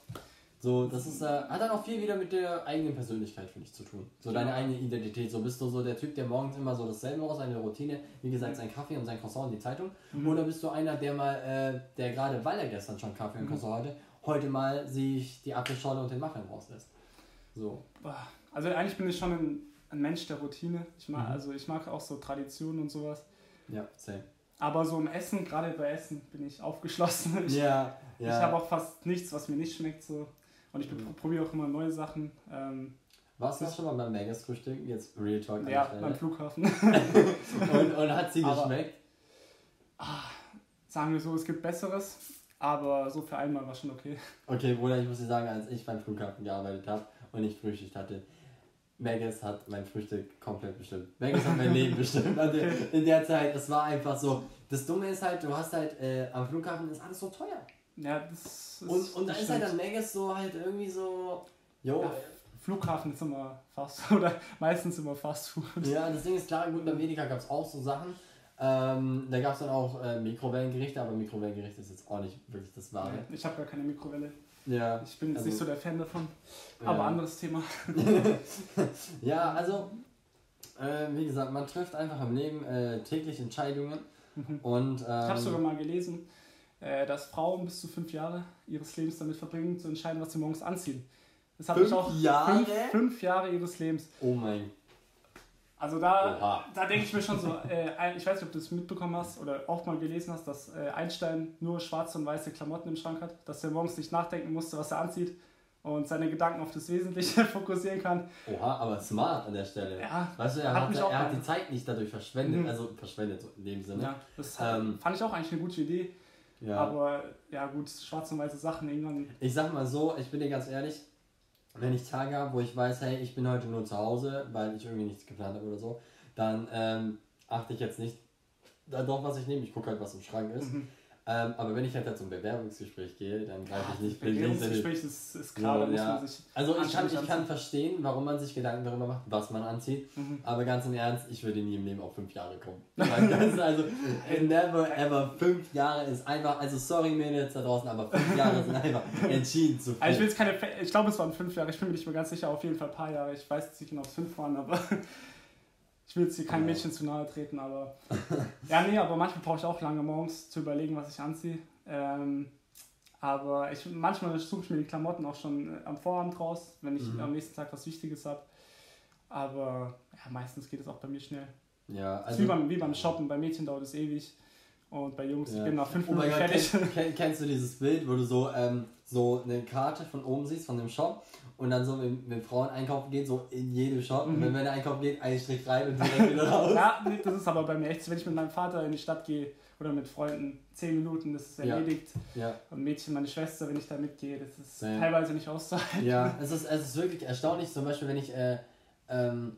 So, 0.60 0.86
das 0.88 1.06
ist, 1.06 1.22
äh, 1.22 1.26
hat 1.26 1.60
dann 1.60 1.70
auch 1.70 1.84
viel 1.84 2.02
wieder 2.02 2.16
mit 2.16 2.32
der 2.32 2.66
eigenen 2.66 2.92
Persönlichkeit, 2.94 3.48
finde 3.48 3.68
ich, 3.68 3.74
zu 3.74 3.84
tun. 3.84 4.10
So 4.18 4.32
deine 4.32 4.46
Genau. 4.50 4.56
eigene 4.58 4.78
Identität. 4.78 5.30
So 5.30 5.40
bist 5.40 5.60
du 5.60 5.68
so 5.68 5.84
der 5.84 5.96
Typ, 5.96 6.14
der 6.16 6.26
morgens 6.26 6.56
immer 6.56 6.74
so 6.74 6.84
dasselbe 6.86 7.22
aus, 7.22 7.38
seine 7.38 7.56
Routine, 7.58 8.00
wie 8.22 8.30
gesagt, 8.30 8.56
sein 8.56 8.72
Kaffee 8.72 8.96
und 8.96 9.04
sein 9.06 9.20
Croissant 9.20 9.46
und 9.46 9.52
die 9.52 9.58
Zeitung. 9.60 9.92
Mhm. 10.12 10.26
Oder 10.26 10.42
bist 10.42 10.60
du 10.62 10.68
einer, 10.70 10.96
der 10.96 11.14
mal, 11.14 11.34
äh, 11.36 11.80
der 11.96 12.12
gerade, 12.12 12.44
weil 12.44 12.58
er 12.58 12.68
gestern 12.68 12.98
schon 12.98 13.14
Kaffee 13.14 13.38
und 13.38 13.44
Mhm. 13.44 13.48
Croissant 13.50 13.74
hatte, 13.76 13.96
heute 14.26 14.48
mal 14.50 14.84
sich 14.88 15.42
die 15.42 15.54
Apfelschorle 15.54 16.00
und 16.02 16.10
den 16.10 16.18
Muffin 16.18 16.42
rauslässt. 16.50 16.88
So. 17.54 17.84
Also 18.52 18.68
eigentlich 18.70 18.96
bin 18.98 19.08
ich 19.08 19.16
schon 19.18 19.32
ein, 19.32 19.60
ein 19.90 20.00
Mensch 20.00 20.26
der 20.26 20.38
Routine. 20.38 20.84
Ich 20.98 21.08
mag, 21.08 21.24
Mhm. 21.26 21.32
also 21.34 21.52
ich 21.52 21.68
mag 21.68 21.86
auch 21.86 22.00
so 22.00 22.16
Traditionen 22.16 22.82
und 22.82 22.90
sowas. 22.90 23.24
Ja, 23.68 23.86
same. 23.96 24.24
Aber 24.58 24.84
so 24.84 24.98
im 24.98 25.06
Essen, 25.06 25.44
gerade 25.44 25.70
bei 25.78 25.92
Essen, 25.92 26.20
bin 26.32 26.44
ich 26.44 26.60
aufgeschlossen. 26.60 27.38
Ich, 27.46 27.54
Ja, 27.56 27.96
ich 28.18 28.26
ja. 28.26 28.40
habe 28.42 28.56
auch 28.56 28.66
fast 28.66 29.06
nichts, 29.06 29.32
was 29.32 29.48
mir 29.48 29.54
nicht 29.56 29.76
schmeckt. 29.76 30.02
So. 30.02 30.26
Und 30.72 30.80
ich 30.84 30.90
Mhm. 30.92 31.14
probiere 31.14 31.44
auch 31.44 31.52
immer 31.52 31.66
neue 31.68 31.90
Sachen. 31.90 32.30
Ähm, 32.52 32.94
Warst 33.38 33.60
du 33.60 33.66
schon 33.66 33.84
mal 33.84 33.94
beim 33.94 34.12
Megas 34.12 34.44
Frühstück? 34.44 34.78
Jetzt 34.84 35.18
Real 35.18 35.40
Talk 35.40 35.68
ja, 35.68 35.84
beim. 36.00 36.12
Flughafen. 36.14 36.64
Und, 37.72 37.94
und 37.94 38.10
hat 38.12 38.32
sie 38.32 38.42
Aber- 38.42 38.56
geschmeckt? 38.62 38.94
Sagen 40.88 41.12
wir 41.12 41.20
so, 41.20 41.34
es 41.34 41.44
gibt 41.44 41.62
Besseres. 41.62 42.18
Aber 42.60 43.08
so 43.08 43.22
für 43.22 43.36
einmal 43.36 43.64
war 43.66 43.74
schon 43.74 43.90
okay. 43.92 44.16
Okay, 44.48 44.74
Bruder, 44.74 44.98
ich 44.98 45.06
muss 45.06 45.18
dir 45.18 45.26
sagen, 45.26 45.46
als 45.46 45.68
ich 45.68 45.86
beim 45.86 46.00
Flughafen 46.00 46.44
gearbeitet 46.44 46.88
habe 46.88 47.06
und 47.30 47.44
ich 47.44 47.56
Frühstück 47.60 47.94
hatte, 47.94 48.20
Megas 48.98 49.40
hat 49.44 49.68
mein 49.68 49.84
Frühstück 49.84 50.40
komplett 50.40 50.76
bestimmt. 50.76 51.20
Megas 51.20 51.44
hat 51.44 51.56
mein 51.56 51.72
Leben 51.72 51.96
bestimmt. 51.96 52.36
Also 52.36 52.58
in 52.90 53.04
der 53.04 53.24
Zeit, 53.24 53.54
es 53.54 53.70
war 53.70 53.84
einfach 53.84 54.16
so. 54.18 54.42
Das 54.68 54.84
Dumme 54.84 55.08
ist 55.10 55.22
halt, 55.22 55.40
du 55.44 55.56
hast 55.56 55.72
halt 55.72 56.00
äh, 56.00 56.28
am 56.32 56.48
Flughafen 56.48 56.90
ist 56.90 57.00
alles 57.00 57.20
so 57.20 57.28
teuer. 57.28 57.64
Ja, 58.00 58.20
das 58.30 58.80
ist. 58.80 58.82
Und, 58.88 59.14
und 59.14 59.26
da 59.26 59.32
ist 59.34 59.50
halt 59.50 59.62
dann 59.62 59.76
Megas 59.76 60.12
so 60.12 60.36
halt 60.36 60.54
irgendwie 60.54 60.88
so. 60.88 61.44
Jo, 61.82 62.02
Ja, 62.02 62.12
Flughafen 62.60 63.12
ist 63.12 63.22
immer 63.22 63.58
Fast 63.74 64.00
oder 64.12 64.32
meistens 64.60 64.98
immer 64.98 65.14
Fast 65.16 65.48
Food. 65.50 65.64
Ja, 65.86 66.10
das 66.10 66.22
Ding 66.22 66.36
ist 66.36 66.46
klar, 66.48 66.70
gut, 66.70 66.84
beim 66.84 66.98
Edeka 67.00 67.24
gab 67.26 67.38
es 67.38 67.48
auch 67.50 67.68
so 67.68 67.80
Sachen. 67.80 68.14
Ähm, 68.60 69.28
da 69.30 69.40
gab 69.40 69.52
es 69.54 69.60
dann 69.60 69.68
auch 69.68 70.02
äh, 70.02 70.20
Mikrowellengerichte, 70.20 71.00
aber 71.00 71.12
Mikrowellengerichte 71.12 71.80
ist 71.80 71.90
jetzt 71.90 72.10
auch 72.10 72.20
nicht 72.20 72.36
wirklich 72.48 72.72
das 72.74 72.92
Wahre. 72.92 73.12
Ich 73.30 73.44
habe 73.44 73.56
gar 73.56 73.66
keine 73.66 73.84
Mikrowelle. 73.84 74.32
Ja, 74.66 75.00
Ich 75.02 75.18
bin 75.18 75.28
jetzt 75.30 75.38
Also- 75.38 75.48
nicht 75.48 75.58
so 75.58 75.64
der 75.64 75.76
Fan 75.76 75.96
davon. 75.98 76.26
ja. 76.82 76.88
Aber 76.88 77.04
anderes 77.04 77.38
Thema. 77.38 77.62
Ja, 79.22 79.52
also, 79.54 79.90
äh, 80.80 81.06
wie 81.14 81.26
gesagt, 81.26 81.52
man 81.52 81.66
trifft 81.66 81.94
einfach 81.94 82.20
im 82.22 82.34
Leben 82.36 82.64
äh, 82.64 83.00
täglich 83.02 83.40
Entscheidungen 83.40 83.98
Mhm. 84.36 84.60
und. 84.62 85.00
Ähm, 85.00 85.06
Ich 85.06 85.08
habe 85.08 85.38
sogar 85.40 85.58
mal 85.60 85.76
gelesen, 85.76 86.28
äh, 86.80 87.06
dass 87.06 87.26
Frauen 87.26 87.64
bis 87.64 87.80
zu 87.80 87.88
fünf 87.88 88.12
Jahre 88.12 88.44
ihres 88.66 88.96
Lebens 88.96 89.18
damit 89.18 89.36
verbringen, 89.36 89.78
zu 89.78 89.88
entscheiden, 89.88 90.20
was 90.20 90.32
sie 90.32 90.38
morgens 90.38 90.62
anziehen. 90.62 91.04
Das 91.56 91.68
habe 91.70 91.80
ich 91.82 91.88
Fünf 91.88 91.98
auch 92.00 92.14
Jahre? 92.14 92.64
Fünf, 92.64 92.90
fünf 92.90 93.22
Jahre 93.22 93.48
ihres 93.50 93.78
Lebens. 93.80 94.08
Oh 94.20 94.34
mein. 94.34 94.70
Also 95.80 96.00
da, 96.00 96.36
Oha. 96.36 96.64
da 96.74 96.86
denke 96.86 97.04
ich 97.04 97.12
mir 97.12 97.22
schon 97.22 97.38
so, 97.38 97.56
äh, 97.68 98.16
ich 98.16 98.26
weiß 98.26 98.34
nicht, 98.40 98.44
ob 98.48 98.52
du 98.52 98.58
das 98.58 98.70
mitbekommen 98.72 99.14
hast 99.16 99.40
oder 99.40 99.62
auch 99.68 99.86
mal 99.86 99.96
gelesen 99.96 100.32
hast, 100.32 100.46
dass 100.48 100.74
äh, 100.74 100.88
Einstein 100.90 101.54
nur 101.60 101.78
schwarze 101.78 102.18
und 102.18 102.26
weiße 102.26 102.50
Klamotten 102.50 102.88
im 102.88 102.96
Schrank 102.96 103.20
hat, 103.20 103.34
dass 103.44 103.62
er 103.62 103.70
morgens 103.70 103.96
nicht 103.96 104.10
nachdenken 104.10 104.52
musste, 104.52 104.76
was 104.76 104.90
er 104.90 104.98
anzieht 105.00 105.38
und 105.84 106.08
seine 106.08 106.28
Gedanken 106.28 106.60
auf 106.62 106.72
das 106.72 106.88
Wesentliche 106.88 107.44
fokussieren 107.44 108.02
kann. 108.02 108.28
Oha, 108.52 108.76
aber 108.78 108.98
smart 109.00 109.46
an 109.46 109.54
der 109.54 109.64
Stelle. 109.64 110.00
Ja, 110.00 110.26
Weißt 110.36 110.56
du, 110.56 110.60
er 110.62 110.74
Hat 110.74 110.82
hat, 110.82 110.90
mich 110.90 111.00
auch 111.00 111.12
er 111.12 111.18
hat 111.20 111.32
die 111.32 111.42
Zeit 111.42 111.70
nicht 111.70 111.86
dadurch 111.86 112.08
verschwendet, 112.10 112.60
Mhm. 112.62 112.68
also 112.68 112.90
verschwendet 112.96 113.40
so 113.40 113.48
in 113.56 113.64
dem 113.64 113.82
Sinne. 113.84 114.02
ja 114.02 114.14
das 114.36 114.58
Ähm, 114.60 114.98
fand 115.00 115.14
ich 115.14 115.22
auch 115.22 115.32
eigentlich 115.32 115.52
eine 115.52 115.60
gute 115.60 115.80
Idee. 115.82 116.10
Ja. 116.60 116.78
Aber 116.78 117.24
ja 117.50 117.66
gut, 117.66 117.88
schwarze 117.88 118.34
und 118.34 118.40
weiße 118.40 118.56
Sachen 118.56 118.88
irgendwann. 118.88 119.30
Ich 119.40 119.54
sag 119.54 119.72
mal 119.72 119.86
so, 119.86 120.16
ich 120.16 120.30
bin 120.30 120.40
dir 120.40 120.48
ganz 120.48 120.68
ehrlich, 120.68 121.00
wenn 121.74 121.92
ich 121.92 122.08
Tage 122.08 122.36
habe, 122.36 122.52
wo 122.52 122.60
ich 122.60 122.74
weiß, 122.74 123.02
hey, 123.02 123.18
ich 123.18 123.34
bin 123.34 123.48
heute 123.48 123.68
nur 123.68 123.84
zu 123.84 123.96
Hause, 123.96 124.48
weil 124.52 124.74
ich 124.74 124.84
irgendwie 124.84 125.04
nichts 125.04 125.26
geplant 125.26 125.54
habe 125.54 125.66
oder 125.66 125.78
so, 125.78 126.00
dann 126.34 126.66
ähm, 126.72 127.18
achte 127.46 127.74
ich 127.74 127.80
jetzt 127.80 127.98
nicht 127.98 128.18
darauf, 128.86 129.22
was 129.22 129.38
ich 129.38 129.46
nehme. 129.46 129.62
Ich 129.62 129.72
gucke 129.72 129.90
halt, 129.90 130.00
was 130.00 130.14
im 130.14 130.22
Schrank 130.22 130.54
ist. 130.54 130.72
Mhm. 130.72 130.88
Ähm, 131.30 131.52
aber 131.58 131.74
wenn 131.74 131.84
ich 131.84 131.94
halt 131.94 132.16
zum 132.16 132.30
Bewerbungsgespräch 132.30 133.18
gehe, 133.18 133.40
dann 133.40 133.62
greife 133.66 133.84
ich 133.94 134.00
nicht 134.00 134.20
blind 134.20 134.36
Bewerbungsgespräch 134.36 135.04
ist, 135.04 135.36
ist 135.36 135.54
klar, 135.54 135.78
da 135.80 135.86
muss 135.86 135.96
Ja. 136.00 136.14
man 136.14 136.26
sich. 136.26 136.40
Also 136.54 136.74
ich 136.82 136.90
kann, 136.90 137.06
ich 137.06 137.26
kann 137.26 137.44
verstehen, 137.44 137.96
warum 138.00 138.24
man 138.24 138.38
sich 138.38 138.54
Gedanken 138.54 138.82
darüber 138.86 139.06
macht, 139.08 139.20
was 139.26 139.50
man 139.50 139.62
anzieht. 139.62 140.16
Mhm. 140.16 140.38
Aber 140.42 140.64
ganz 140.64 140.86
im 140.86 140.94
Ernst, 140.94 141.26
ich 141.30 141.44
würde 141.44 141.60
nie 141.60 141.76
im 141.76 141.84
Leben 141.84 142.00
auf 142.00 142.14
fünf 142.14 142.32
Jahre 142.32 142.56
kommen. 142.56 142.80
Also 143.60 143.84
never 144.40 144.96
ever 144.96 145.34
fünf 145.38 145.74
Jahre 145.74 146.04
ist 146.10 146.26
einfach, 146.26 146.58
also 146.60 146.78
sorry 146.78 147.10
Mädels 147.10 147.52
da 147.52 147.60
draußen, 147.60 147.88
aber 147.88 148.08
fünf 148.08 148.36
Jahre 148.36 148.62
sind 148.62 148.74
einfach 148.74 149.02
entschieden 149.28 149.78
zu 149.78 149.92
viel. 149.92 150.02
Also 150.02 150.14
ich 150.14 150.20
will 150.20 150.26
jetzt 150.28 150.38
keine, 150.38 150.54
ich 150.82 150.90
glaube 150.90 151.10
es 151.10 151.18
waren 151.18 151.32
fünf 151.32 151.54
Jahre, 151.54 151.68
ich 151.70 151.78
bin 151.78 151.88
mir 151.88 151.94
nicht 151.94 152.06
mehr 152.06 152.14
ganz 152.14 152.30
sicher, 152.30 152.48
auf 152.48 152.62
jeden 152.64 152.76
Fall 152.76 152.88
ein 152.88 152.94
paar 152.94 153.10
Jahre. 153.10 153.34
Ich 153.34 153.48
weiß 153.48 153.78
nicht 153.78 153.90
genau, 153.90 154.00
ob 154.00 154.06
es 154.08 154.14
fünf 154.14 154.38
waren, 154.38 154.56
aber 154.56 154.78
ich 156.08 156.16
will 156.16 156.24
jetzt 156.24 156.36
hier 156.36 156.46
kein. 156.46 156.64
Mädchen 156.66 156.90
zu 156.90 157.04
nahe 157.04 157.26
treten, 157.28 157.58
aber 157.58 157.94
ja, 158.68 158.82
nee, 158.82 158.98
aber 158.98 159.14
manchmal 159.16 159.44
brauche 159.44 159.58
ich 159.58 159.64
auch 159.64 159.80
lange 159.80 160.02
morgens 160.02 160.50
zu 160.50 160.60
überlegen, 160.60 160.96
was 160.96 161.10
ich 161.10 161.20
anziehe. 161.20 161.58
Ähm, 161.86 162.48
aber 163.20 163.70
ich, 163.72 163.84
manchmal 163.86 164.38
suche 164.38 164.62
ich 164.64 164.70
mir 164.70 164.76
die 164.78 164.84
Klamotten 164.84 165.24
auch 165.26 165.34
schon 165.34 165.68
äh, 165.74 165.84
am 165.84 165.96
Vorabend 165.96 166.38
raus, 166.40 166.76
wenn 166.82 166.96
ich 166.96 167.02
Mhm. 167.12 167.20
am 167.20 167.32
nächsten 167.32 167.54
Tag 167.54 167.72
was 167.72 167.84
Wichtiges 167.86 168.24
habe. 168.26 168.40
Aber 169.28 169.94
ja, 170.12 170.30
meistens 170.30 170.68
geht 170.70 170.80
es 170.80 170.88
auch 170.88 170.96
bei 170.98 171.08
mir 171.08 171.20
schnell. 171.20 171.46
ja, 171.88 172.20
Also, 172.22 172.40
wie, 172.42 172.46
beim, 172.46 172.68
wie 172.68 172.76
beim 172.76 172.94
Shoppen, 172.94 173.28
bei 173.28 173.36
Mädchen 173.36 173.66
dauert 173.66 173.82
es 173.82 173.94
ewig. 173.94 174.34
Und 174.90 175.14
bei 175.16 175.26
Jungs, 175.26 175.52
Ja. 175.52 175.58
ich 175.58 175.64
bin 175.64 175.74
nach 175.74 175.86
fünf 175.88 176.08
Oh 176.08 176.12
Minuten 176.12 176.30
Gott, 176.30 176.38
fertig. 176.38 176.70
kenn, 176.70 176.92
kenn, 176.94 177.14
kennst 177.14 177.42
du 177.42 177.46
dieses 177.46 177.78
Bild, 177.78 178.08
wo 178.08 178.12
du 178.16 178.24
so, 178.24 178.50
ähm, 178.52 178.86
so 179.04 179.42
eine 179.44 179.60
Karte 179.62 180.04
von 180.06 180.24
oben 180.24 180.46
siehst, 180.46 180.64
von 180.64 180.78
dem 180.78 180.88
Shop 180.88 181.26
und 181.58 181.70
dann 181.70 181.84
so 181.84 181.96
mit, 181.96 182.26
mit 182.26 182.44
Frauen 182.44 182.68
einkaufen 182.70 183.10
geht, 183.10 183.26
so 183.26 183.46
in 183.50 183.74
jedem 183.74 184.00
Shop 184.00 184.26
und 184.26 184.38
Mhm. 184.38 184.42
wenn 184.44 184.52
man 184.52 184.66
einkaufen 184.66 185.02
geht, 185.02 185.20
einen 185.20 185.38
Strich 185.38 185.66
rein 185.66 185.88
und 185.88 185.98
direkt 185.98 186.30
wieder 186.32 186.48
raus. 186.48 186.72
Ja, 186.74 187.00
nee, 187.06 187.18
das 187.22 187.34
ist 187.34 187.48
aber 187.48 187.64
bei 187.64 187.74
mir 187.74 187.88
echt 187.88 188.02
so, 188.04 188.10
wenn 188.10 188.18
ich 188.18 188.26
mit 188.26 188.34
meinem 188.34 188.50
Vater 188.50 188.84
in 188.84 188.92
die 188.92 188.98
Stadt 188.98 189.24
gehe 189.26 189.48
oder 189.80 189.92
mit 189.92 190.06
Freunden, 190.08 190.58
zehn 190.72 190.96
Minuten, 191.02 191.32
das 191.34 191.42
ist 191.42 191.58
Ja. 191.58 191.74
erledigt. 191.76 192.08
Ja, 192.34 192.54
Und 192.70 192.82
Mädchen, 192.84 193.12
meine 193.14 193.26
Schwester, 193.26 193.68
wenn 193.68 193.76
ich 193.76 193.86
da 193.88 193.96
mitgehe, 193.96 194.38
das 194.38 194.50
ist 194.58 194.82
Ja. 194.82 194.98
teilweise 195.00 195.32
nicht 195.34 195.48
auszuhalten. 195.48 196.04
ja 196.06 196.36
es, 196.40 196.50
ist, 196.52 196.64
es 196.64 196.80
ist 196.80 196.96
wirklich 196.96 197.22
erstaunlich, 197.24 197.72
zum 197.72 197.84
Beispiel, 197.84 198.08
wenn 198.08 198.16
ich, 198.16 198.34
äh, 198.34 198.58
ähm, 199.08 199.56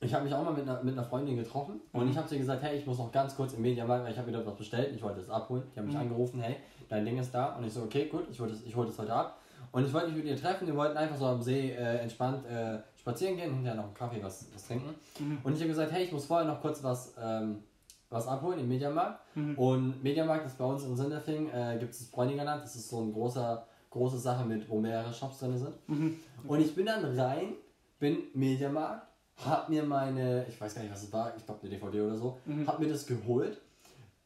ich 0.00 0.12
habe 0.12 0.24
mich 0.24 0.34
auch 0.34 0.44
mal 0.44 0.52
mit 0.52 0.62
einer, 0.68 0.82
mit 0.82 0.92
einer 0.98 1.04
Freundin 1.06 1.36
getroffen 1.36 1.80
und 1.92 2.04
Mhm. 2.06 2.10
ich 2.10 2.16
habe 2.18 2.28
sie 2.28 2.38
gesagt, 2.38 2.62
hey, 2.62 2.76
ich 2.76 2.86
muss 2.86 2.98
noch 2.98 3.10
ganz 3.12 3.36
kurz 3.36 3.54
im 3.54 3.62
Mediamarkt, 3.62 4.04
weil 4.04 4.12
ich 4.12 4.18
habe 4.18 4.28
wieder 4.28 4.44
was 4.44 4.56
bestellt, 4.56 4.92
ich 4.94 5.02
wollte 5.02 5.20
es 5.20 5.30
abholen. 5.30 5.62
Die 5.74 5.78
haben 5.78 5.86
mich 5.86 5.94
Mhm. 5.94 6.00
angerufen, 6.02 6.40
hey, 6.40 6.56
dein 6.88 7.04
Ding 7.04 7.18
ist 7.18 7.32
da 7.32 7.54
und 7.56 7.64
ich 7.64 7.72
so, 7.72 7.82
okay, 7.82 8.06
gut, 8.06 8.26
ich 8.30 8.38
hole 8.40 8.50
das, 8.50 8.62
ich 8.62 8.74
hol 8.74 8.84
das 8.86 8.98
heute 8.98 9.12
ab. 9.14 9.38
Und 9.74 9.84
ich 9.84 9.92
wollte 9.92 10.06
mich 10.06 10.16
mit 10.18 10.26
ihr 10.26 10.36
treffen, 10.40 10.68
wir 10.68 10.76
wollten 10.76 10.96
einfach 10.96 11.16
so 11.16 11.26
am 11.26 11.42
See 11.42 11.72
äh, 11.72 11.96
entspannt 11.98 12.46
äh, 12.46 12.78
spazieren 12.96 13.36
gehen, 13.36 13.52
hinterher 13.52 13.74
noch 13.74 13.86
einen 13.86 13.94
Kaffee, 13.94 14.22
was, 14.22 14.46
was 14.54 14.68
trinken. 14.68 14.94
Mhm. 15.18 15.38
Und 15.42 15.52
ich 15.54 15.58
habe 15.58 15.68
gesagt, 15.68 15.90
hey, 15.90 16.04
ich 16.04 16.12
muss 16.12 16.26
vorher 16.26 16.46
noch 16.46 16.60
kurz 16.60 16.80
was, 16.84 17.12
ähm, 17.20 17.64
was 18.08 18.28
abholen 18.28 18.60
im 18.60 18.68
Mediamarkt. 18.68 19.18
Mhm. 19.34 19.58
Und 19.58 20.02
Mediamarkt 20.04 20.46
ist 20.46 20.56
bei 20.58 20.64
uns 20.64 20.84
in 20.84 20.96
Sindelfing, 20.96 21.50
äh, 21.50 21.76
gibt 21.80 21.92
es 21.92 21.98
das 21.98 22.08
Bräunigerland, 22.08 22.62
das 22.62 22.76
ist 22.76 22.88
so 22.88 23.02
eine 23.02 23.10
große, 23.10 23.62
große 23.90 24.18
Sache, 24.18 24.44
mit, 24.44 24.68
wo 24.70 24.78
mehrere 24.78 25.12
Shops 25.12 25.40
drin 25.40 25.58
sind. 25.58 25.74
Mhm. 25.88 26.20
Und 26.46 26.60
ich 26.60 26.72
bin 26.72 26.86
dann 26.86 27.04
rein, 27.18 27.54
bin 27.98 28.18
Mediamarkt, 28.32 29.08
hab 29.44 29.68
mir 29.68 29.82
meine, 29.82 30.46
ich 30.48 30.60
weiß 30.60 30.76
gar 30.76 30.82
nicht, 30.82 30.92
was 30.92 31.02
es 31.02 31.12
war, 31.12 31.32
ich 31.36 31.44
glaube 31.44 31.58
eine 31.62 31.70
DVD 31.70 32.00
oder 32.02 32.16
so, 32.16 32.38
Mhm. 32.44 32.64
hab 32.64 32.78
mir 32.78 32.88
das 32.88 33.04
geholt, 33.04 33.60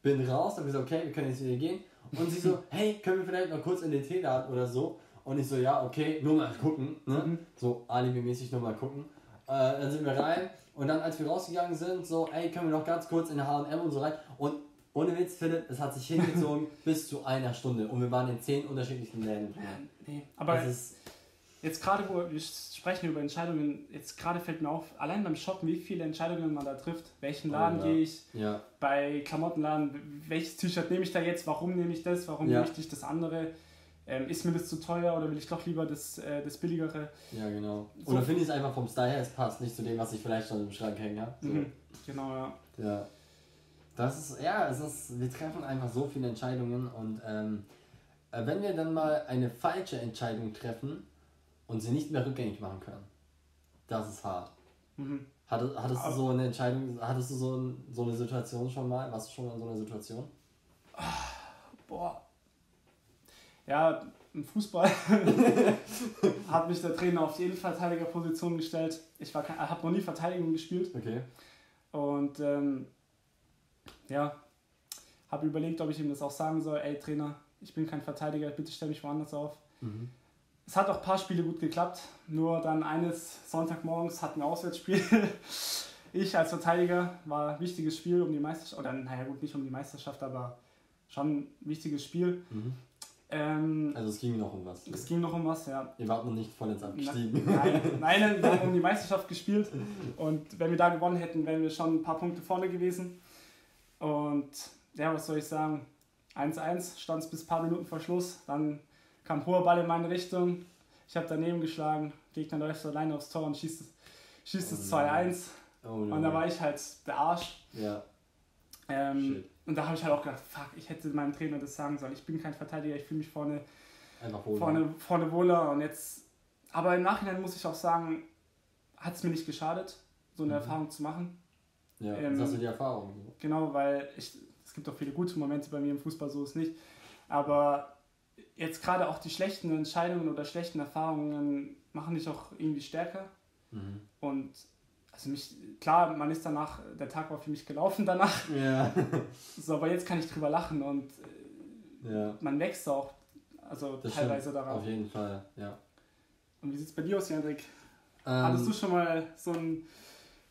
bin 0.02 0.28
raus, 0.28 0.58
hab 0.58 0.66
gesagt, 0.66 0.84
okay, 0.84 1.06
wir 1.06 1.12
können 1.12 1.30
jetzt 1.30 1.42
wieder 1.42 1.56
gehen. 1.56 1.80
Und 2.12 2.30
sie 2.30 2.38
so, 2.38 2.58
hey, 2.68 3.00
können 3.02 3.20
wir 3.20 3.24
vielleicht 3.24 3.50
noch 3.50 3.62
kurz 3.62 3.80
in 3.80 3.90
den 3.90 4.02
Teeladen 4.02 4.52
oder 4.52 4.66
so? 4.66 4.98
Und 5.28 5.38
ich 5.38 5.46
so, 5.46 5.56
ja, 5.56 5.84
okay, 5.84 6.20
nur 6.22 6.36
mal 6.36 6.54
gucken, 6.54 6.96
ne? 7.04 7.22
Mhm. 7.26 7.38
So 7.54 7.84
alibi-mäßig 7.86 8.50
nur 8.50 8.62
mal 8.62 8.72
gucken. 8.74 9.04
Äh, 9.46 9.50
dann 9.80 9.90
sind 9.90 10.04
wir 10.06 10.12
rein 10.18 10.48
und 10.74 10.88
dann, 10.88 11.00
als 11.00 11.18
wir 11.20 11.26
rausgegangen 11.26 11.74
sind, 11.74 12.06
so, 12.06 12.28
ey, 12.32 12.50
können 12.50 12.70
wir 12.70 12.78
noch 12.78 12.84
ganz 12.86 13.06
kurz 13.08 13.28
in 13.28 13.46
H&M 13.46 13.78
und 13.80 13.90
so 13.90 14.00
rein. 14.00 14.14
Und 14.38 14.54
ohne 14.94 15.16
Witz, 15.18 15.34
Philipp, 15.36 15.64
es 15.68 15.78
hat 15.78 15.92
sich 15.92 16.06
hingezogen 16.06 16.66
bis 16.84 17.08
zu 17.08 17.26
einer 17.26 17.52
Stunde 17.52 17.86
und 17.88 18.00
wir 18.00 18.10
waren 18.10 18.30
in 18.30 18.40
zehn 18.40 18.66
unterschiedlichen 18.66 19.22
Läden. 19.22 19.52
Ja, 19.54 19.62
nee. 20.06 20.22
Aber 20.38 20.54
Das 20.54 20.66
ist, 20.66 20.96
jetzt 21.60 21.82
gerade, 21.82 22.04
wo 22.08 22.30
wir 22.30 22.40
sprechen 22.40 23.10
über 23.10 23.20
Entscheidungen, 23.20 23.80
jetzt 23.92 24.16
gerade 24.16 24.40
fällt 24.40 24.62
mir 24.62 24.70
auf, 24.70 24.86
allein 24.96 25.22
beim 25.24 25.36
Shoppen, 25.36 25.68
wie 25.68 25.76
viele 25.76 26.04
Entscheidungen 26.04 26.54
man 26.54 26.64
da 26.64 26.72
trifft. 26.74 27.04
Welchen 27.20 27.50
Laden 27.50 27.80
Oh, 27.82 27.84
ja. 27.84 27.92
gehe 27.92 28.00
ich? 28.02 28.22
ja, 28.32 28.62
Bei 28.80 29.20
Klamottenladen, 29.26 30.22
welches 30.26 30.56
T-Shirt 30.56 30.90
nehme 30.90 31.02
ich 31.02 31.12
da 31.12 31.20
jetzt? 31.20 31.46
Warum 31.46 31.76
nehme 31.76 31.92
ich 31.92 32.02
das? 32.02 32.26
Warum 32.28 32.48
Ja. 32.48 32.60
nehme 32.60 32.70
ich 32.72 32.78
nicht 32.78 32.90
das 32.90 33.02
andere? 33.04 33.48
Ähm, 34.11 34.27
ist 34.29 34.44
mir 34.47 34.53
das 34.53 34.68
zu 34.68 34.77
teuer 34.81 35.14
oder 35.14 35.31
will 35.31 35.37
ich 35.37 35.47
doch 35.47 35.64
lieber 35.66 35.85
das, 35.85 36.16
äh, 36.18 36.42
das 36.42 36.57
billigere? 36.57 37.11
ja, 37.31 37.49
genau. 37.51 37.90
So- 38.07 38.12
Oder 38.12 38.23
finde 38.23 38.40
ich 38.40 38.49
es 38.49 38.55
einfach 38.55 38.73
vom 38.73 38.88
Style 38.88 39.11
her, 39.11 39.21
es 39.21 39.29
passt 39.29 39.61
nicht 39.61 39.77
zu 39.77 39.83
dem, 39.83 39.99
was 39.99 40.12
ich 40.14 40.23
vielleicht 40.23 40.49
schon 40.49 40.61
im 40.61 40.73
Schrank 40.73 40.99
hängen 40.99 41.21
habe. 41.21 41.35
So. 41.42 41.49
Mhm. 41.49 41.73
Genau, 42.07 42.35
ja. 42.35 42.55
Ja. 42.79 43.07
Das 43.94 44.18
ist, 44.31 44.40
ja, 44.40 44.68
es 44.68 44.81
ist, 44.81 45.21
wir 45.21 45.31
treffen 45.31 45.62
einfach 45.62 45.90
so 45.92 46.07
viele 46.07 46.29
Entscheidungen 46.29 46.88
und 46.88 47.21
ähm, 47.27 47.64
äh, 48.31 48.47
wenn 48.47 48.62
wir 48.62 48.75
dann 48.75 48.94
mal 48.94 49.25
eine 49.27 49.51
falsche 49.51 50.01
Entscheidung 50.01 50.55
treffen 50.55 51.07
und 51.66 51.81
sie 51.81 51.90
nicht 51.90 52.11
mehr 52.11 52.25
rückgängig 52.25 52.61
machen 52.61 52.81
können, 52.81 53.05
das 53.88 54.09
ist 54.09 54.25
hart. 54.25 54.51
Mhm. 54.97 55.27
Hattest, 55.49 55.77
hattest 55.79 56.07
du 56.07 56.12
so 56.12 56.29
eine 56.29 56.47
Entscheidung, 56.47 56.99
hattest 57.01 57.31
du 57.31 57.35
so, 57.35 57.75
so 57.90 58.03
eine 58.05 58.12
Situation 58.16 58.71
schon 58.71 58.88
mal? 58.88 59.11
Warst 59.12 59.29
du 59.31 59.35
schon 59.35 59.47
mal 59.47 59.55
in 59.55 59.59
so 59.61 59.66
einer 59.68 59.77
Situation? 59.77 60.25
Boah. 61.87 62.23
Ja, 63.68 64.02
im 64.33 64.44
Fußball 64.44 64.90
hat 66.48 66.68
mich 66.68 66.81
der 66.81 66.96
Trainer 66.96 67.22
auf 67.22 67.38
jeden 67.38 67.57
Verteidigerposition 67.57 68.57
gestellt. 68.57 69.00
Ich 69.18 69.35
habe 69.35 69.87
noch 69.87 69.90
nie 69.90 70.00
Verteidigung 70.00 70.52
gespielt. 70.52 70.90
Okay. 70.94 71.20
Und 71.92 72.40
ähm, 72.40 72.87
ja, 74.09 74.35
habe 75.31 75.46
überlegt, 75.46 75.81
ob 75.81 75.90
ich 75.90 76.00
ihm 76.00 76.09
das 76.09 76.22
auch 76.22 76.31
sagen 76.31 76.61
soll. 76.61 76.78
Ey 76.78 76.98
Trainer, 76.98 77.37
ich 77.61 77.74
bin 77.74 77.87
kein 77.87 78.02
Verteidiger, 78.02 78.50
bitte 78.50 78.72
stell 78.72 78.88
mich 78.88 79.02
woanders 79.02 79.35
auf. 79.35 79.59
Mhm. 79.81 80.09
Es 80.66 80.76
hat 80.76 80.88
auch 80.88 80.96
ein 80.96 81.02
paar 81.02 81.18
Spiele 81.18 81.42
gut 81.42 81.61
geklappt, 81.61 82.00
nur 82.26 82.61
dann 82.61 82.83
eines 82.83 83.50
Sonntagmorgens 83.50 84.20
hatten 84.20 84.40
wir 84.40 84.44
ein 84.44 84.50
Auswärtsspiel. 84.50 85.02
ich 86.12 86.37
als 86.37 86.50
Verteidiger 86.50 87.18
war 87.24 87.54
ein 87.54 87.61
wichtiges 87.61 87.96
Spiel 87.96 88.20
um 88.20 88.33
die 88.33 88.38
Meisterschaft, 88.38 88.78
oder 88.78 88.92
naja 88.92 89.24
gut, 89.24 89.42
nicht 89.42 89.54
um 89.54 89.64
die 89.64 89.70
Meisterschaft, 89.70 90.22
aber 90.22 90.59
schon 91.09 91.38
ein 91.38 91.46
wichtiges 91.61 92.04
Spiel. 92.04 92.42
Mhm. 92.50 92.74
Ähm, 93.30 93.92
Also 93.94 94.08
es 94.10 94.20
ging 94.20 94.38
noch 94.38 94.52
um 94.54 94.64
was. 94.64 94.86
es 94.88 95.04
ging 95.04 95.20
noch 95.20 95.32
um 95.34 95.44
was, 95.46 95.66
ja. 95.66 95.92
Ihr 95.98 96.08
wart 96.08 96.24
noch 96.24 96.32
nicht 96.32 96.52
vollends 96.54 96.82
abgestiegen. 96.82 97.42
Nein, 97.46 97.82
nein, 98.00 98.42
wir 98.42 98.50
haben 98.52 98.68
um 98.68 98.72
die 98.74 98.80
Meisterschaft 98.80 99.28
gespielt 99.28 99.70
und 100.16 100.58
wenn 100.58 100.70
wir 100.70 100.78
da 100.78 100.88
gewonnen 100.88 101.16
hätten, 101.16 101.44
wären 101.44 101.60
wir 101.62 101.68
schon 101.70 101.96
ein 101.96 102.02
paar 102.02 102.18
Punkte 102.18 102.40
vorne 102.40 102.68
gewesen. 102.70 103.20
Und 103.98 104.48
ja, 104.94 105.12
was 105.12 105.26
soll 105.26 105.38
ich 105.38 105.44
sagen? 105.44 105.84
1-1 106.34 106.98
stand 106.98 107.22
es 107.22 107.28
bis 107.30 107.42
ein 107.42 107.46
paar 107.48 107.62
Minuten 107.62 107.84
vor 107.84 108.00
Schluss. 108.00 108.38
Dann 108.46 108.80
kam 109.24 109.44
hoher 109.44 109.62
Ball 109.64 109.80
in 109.80 109.86
meine 109.86 110.08
Richtung. 110.08 110.64
Ich 111.08 111.16
habe 111.16 111.26
daneben 111.28 111.60
geschlagen. 111.60 112.12
Gegner 112.32 112.58
läuft 112.58 112.84
alleine 112.86 113.14
aufs 113.14 113.28
Tor 113.30 113.44
und 113.44 113.56
schießt 113.56 113.80
es, 113.82 113.88
schießt 114.44 114.72
es 114.72 114.92
Oh 114.92 114.96
2-1. 114.96 115.36
Oh. 115.84 115.88
Und 116.14 116.22
da 116.22 116.32
war 116.32 116.46
ich 116.46 116.58
halt 116.60 116.80
der 117.06 117.16
Arsch. 117.18 117.64
Ja, 117.72 118.02
Ähm, 118.88 119.34
shit. 119.34 119.50
Und 119.68 119.76
da 119.76 119.87
habe 119.87 119.94
ich 119.96 120.02
halt 120.02 120.12
auch 120.12 120.22
gedacht, 120.22 120.40
fuck, 120.40 120.66
ich 120.76 120.88
hätte 120.88 121.09
meinem 121.09 121.33
Trainer 121.33 121.59
das 121.59 121.76
sagen 121.76 121.96
sollen. 121.98 122.12
Ich 122.14 122.24
bin 122.24 122.42
kein 122.42 122.54
Verteidiger, 122.54 122.96
ich 122.96 123.04
fühle 123.04 123.18
mich 123.18 123.28
vorne 123.31 123.61
holen. 124.44 124.59
vorne, 124.59 124.94
vorne 124.98 125.31
wohler 125.31 125.70
und 125.70 125.81
jetzt, 125.83 126.22
aber 126.72 126.96
im 126.96 127.02
Nachhinein 127.02 127.40
muss 127.40 127.54
ich 127.54 127.64
auch 127.66 127.74
sagen, 127.74 128.24
hat 128.96 129.14
es 129.14 129.22
mir 129.22 129.31
nicht 129.31 129.46
geschadet, 129.46 129.96
so 130.35 130.42
eine 130.42 130.54
Mhm. 130.54 130.59
Erfahrung 130.59 130.90
zu 130.90 131.02
machen. 131.04 131.38
Ja, 132.00 132.14
ähm, 132.16 132.33
jetzt 132.33 132.40
hast 132.42 132.54
du 132.54 132.59
die 132.59 132.64
Erfahrung. 132.64 133.14
so. 133.14 133.33
Genau, 133.38 133.72
weil 133.72 134.09
ich, 134.16 134.38
es 134.64 134.72
gibt 134.74 134.88
auch 134.88 134.94
viele 134.94 135.12
gute 135.12 135.38
Momente 135.38 135.70
bei 135.70 135.81
mir 135.81 135.90
im 135.92 135.98
Fußball, 135.98 136.31
so 136.31 136.42
ist 136.44 136.57
nicht. 136.57 136.72
Aber 137.28 137.96
jetzt 138.57 138.83
gerade 138.83 139.09
auch 139.09 139.18
die 139.18 139.31
schlechten 139.31 139.70
Entscheidungen 139.76 140.28
oder 140.28 140.44
schlechten 140.44 140.81
Erfahrungen 140.81 141.76
machen 141.92 142.14
dich 142.14 142.28
auch 142.28 142.52
irgendwie 142.59 142.81
stärker. 142.81 143.26
Mhm. 143.70 144.00
Und 144.20 144.50
also 145.18 145.31
mich, 145.31 145.57
klar, 145.81 146.14
man 146.16 146.31
ist 146.31 146.46
danach, 146.46 146.78
der 146.98 147.09
Tag 147.09 147.28
war 147.31 147.38
für 147.38 147.50
mich 147.50 147.66
gelaufen 147.66 148.07
danach, 148.07 148.48
Ja. 148.50 148.92
so, 149.61 149.74
aber 149.74 149.90
jetzt 149.90 150.07
kann 150.07 150.20
ich 150.20 150.31
drüber 150.31 150.48
lachen 150.48 150.81
und 150.81 151.11
äh, 152.04 152.12
ja. 152.12 152.35
man 152.40 152.59
wächst 152.61 152.88
auch 152.88 153.12
also 153.68 153.96
Das 153.96 154.14
teilweise 154.14 154.52
daran. 154.52 154.78
Auf 154.78 154.87
jeden 154.87 155.04
Fall, 155.11 155.44
ja. 155.57 155.76
Und 156.62 156.72
wie 156.72 156.76
sieht 156.78 156.88
es 156.88 156.94
bei 156.94 157.02
dir 157.02 157.18
aus, 157.18 157.28
Jandrik? 157.28 157.59
Ähm, 158.24 158.33
Hattest 158.44 158.66
du 158.68 158.72
schon 158.72 158.92
mal 158.92 159.26
so, 159.37 159.52
ein, 159.52 159.83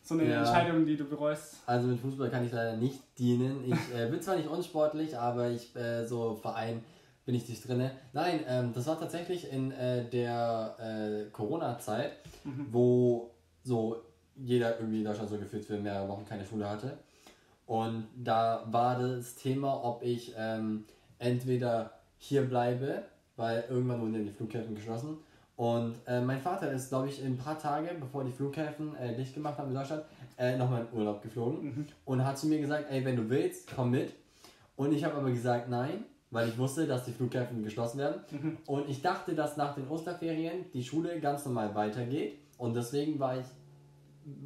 so 0.02 0.14
eine 0.14 0.28
Ja. 0.28 0.38
Entscheidung, 0.40 0.84
die 0.86 0.96
du 0.96 1.04
bereust? 1.04 1.56
Also 1.66 1.88
mit 1.88 1.98
Fußball 2.00 2.30
kann 2.30 2.44
ich 2.44 2.52
leider 2.52 2.76
nicht 2.76 3.00
dienen. 3.18 3.64
Ich 3.64 3.94
äh, 3.94 4.08
bin 4.10 4.20
zwar 4.20 4.36
nicht 4.36 4.48
unsportlich, 4.48 5.18
aber 5.18 5.48
ich 5.50 5.74
äh, 5.74 6.06
so 6.06 6.34
Verein 6.36 6.84
bin 7.24 7.34
ich 7.34 7.48
nicht 7.48 7.66
drinne. 7.66 7.90
Nein, 8.12 8.40
ähm, 8.46 8.72
das 8.74 8.86
war 8.86 8.98
tatsächlich 9.00 9.50
in 9.50 9.72
äh, 9.72 10.08
der 10.08 10.76
äh, 10.78 11.30
Corona-Zeit, 11.30 12.12
Mhm. 12.44 12.66
wo 12.70 13.30
so 13.64 14.02
jeder 14.38 14.78
irgendwie 14.78 14.98
in 14.98 15.04
Deutschland 15.04 15.28
so 15.30 15.36
gefühlt 15.38 15.64
für 15.64 15.78
mehrere 15.78 16.08
Wochen 16.08 16.24
keine 16.24 16.44
Schule 16.44 16.68
hatte. 16.68 16.98
Und 17.66 18.06
da 18.16 18.64
war 18.70 18.98
das 18.98 19.34
Thema, 19.34 19.84
ob 19.84 20.02
ich 20.02 20.32
ähm, 20.38 20.84
entweder 21.18 21.92
hier 22.16 22.42
bleibe, 22.42 23.02
weil 23.36 23.64
irgendwann 23.68 24.00
wurden 24.00 24.14
ja 24.14 24.20
die 24.20 24.30
Flughäfen 24.30 24.74
geschlossen. 24.74 25.18
Und 25.56 25.96
äh, 26.06 26.20
mein 26.20 26.40
Vater 26.40 26.70
ist, 26.70 26.88
glaube 26.88 27.08
ich, 27.08 27.22
ein 27.22 27.36
paar 27.36 27.58
Tage, 27.58 27.90
bevor 27.98 28.24
die 28.24 28.30
Flughäfen 28.30 28.94
äh, 28.96 29.14
dicht 29.16 29.34
gemacht 29.34 29.58
haben 29.58 29.68
in 29.70 29.74
Deutschland, 29.74 30.04
äh, 30.38 30.56
nochmal 30.56 30.86
in 30.90 30.98
Urlaub 30.98 31.20
geflogen 31.20 31.64
Mhm. 31.64 31.86
und 32.04 32.24
hat 32.24 32.38
zu 32.38 32.46
mir 32.46 32.60
gesagt, 32.60 32.86
ey, 32.90 33.04
wenn 33.04 33.16
du 33.16 33.28
willst, 33.28 33.68
komm 33.74 33.90
mit. 33.90 34.12
Und 34.76 34.92
ich 34.92 35.02
habe 35.04 35.16
aber 35.16 35.30
gesagt, 35.30 35.68
nein, 35.68 36.04
weil 36.30 36.48
ich 36.48 36.56
wusste, 36.58 36.86
dass 36.86 37.04
die 37.04 37.10
Flughäfen 37.12 37.64
geschlossen 37.64 37.98
werden. 37.98 38.20
Mhm. 38.30 38.58
Und 38.66 38.88
ich 38.88 39.02
dachte, 39.02 39.34
dass 39.34 39.56
nach 39.56 39.74
den 39.74 39.88
Osterferien 39.88 40.66
die 40.72 40.84
Schule 40.84 41.18
ganz 41.20 41.44
normal 41.44 41.74
weitergeht. 41.74 42.38
Und 42.56 42.74
deswegen 42.74 43.18
war 43.18 43.36
ich, 43.38 43.46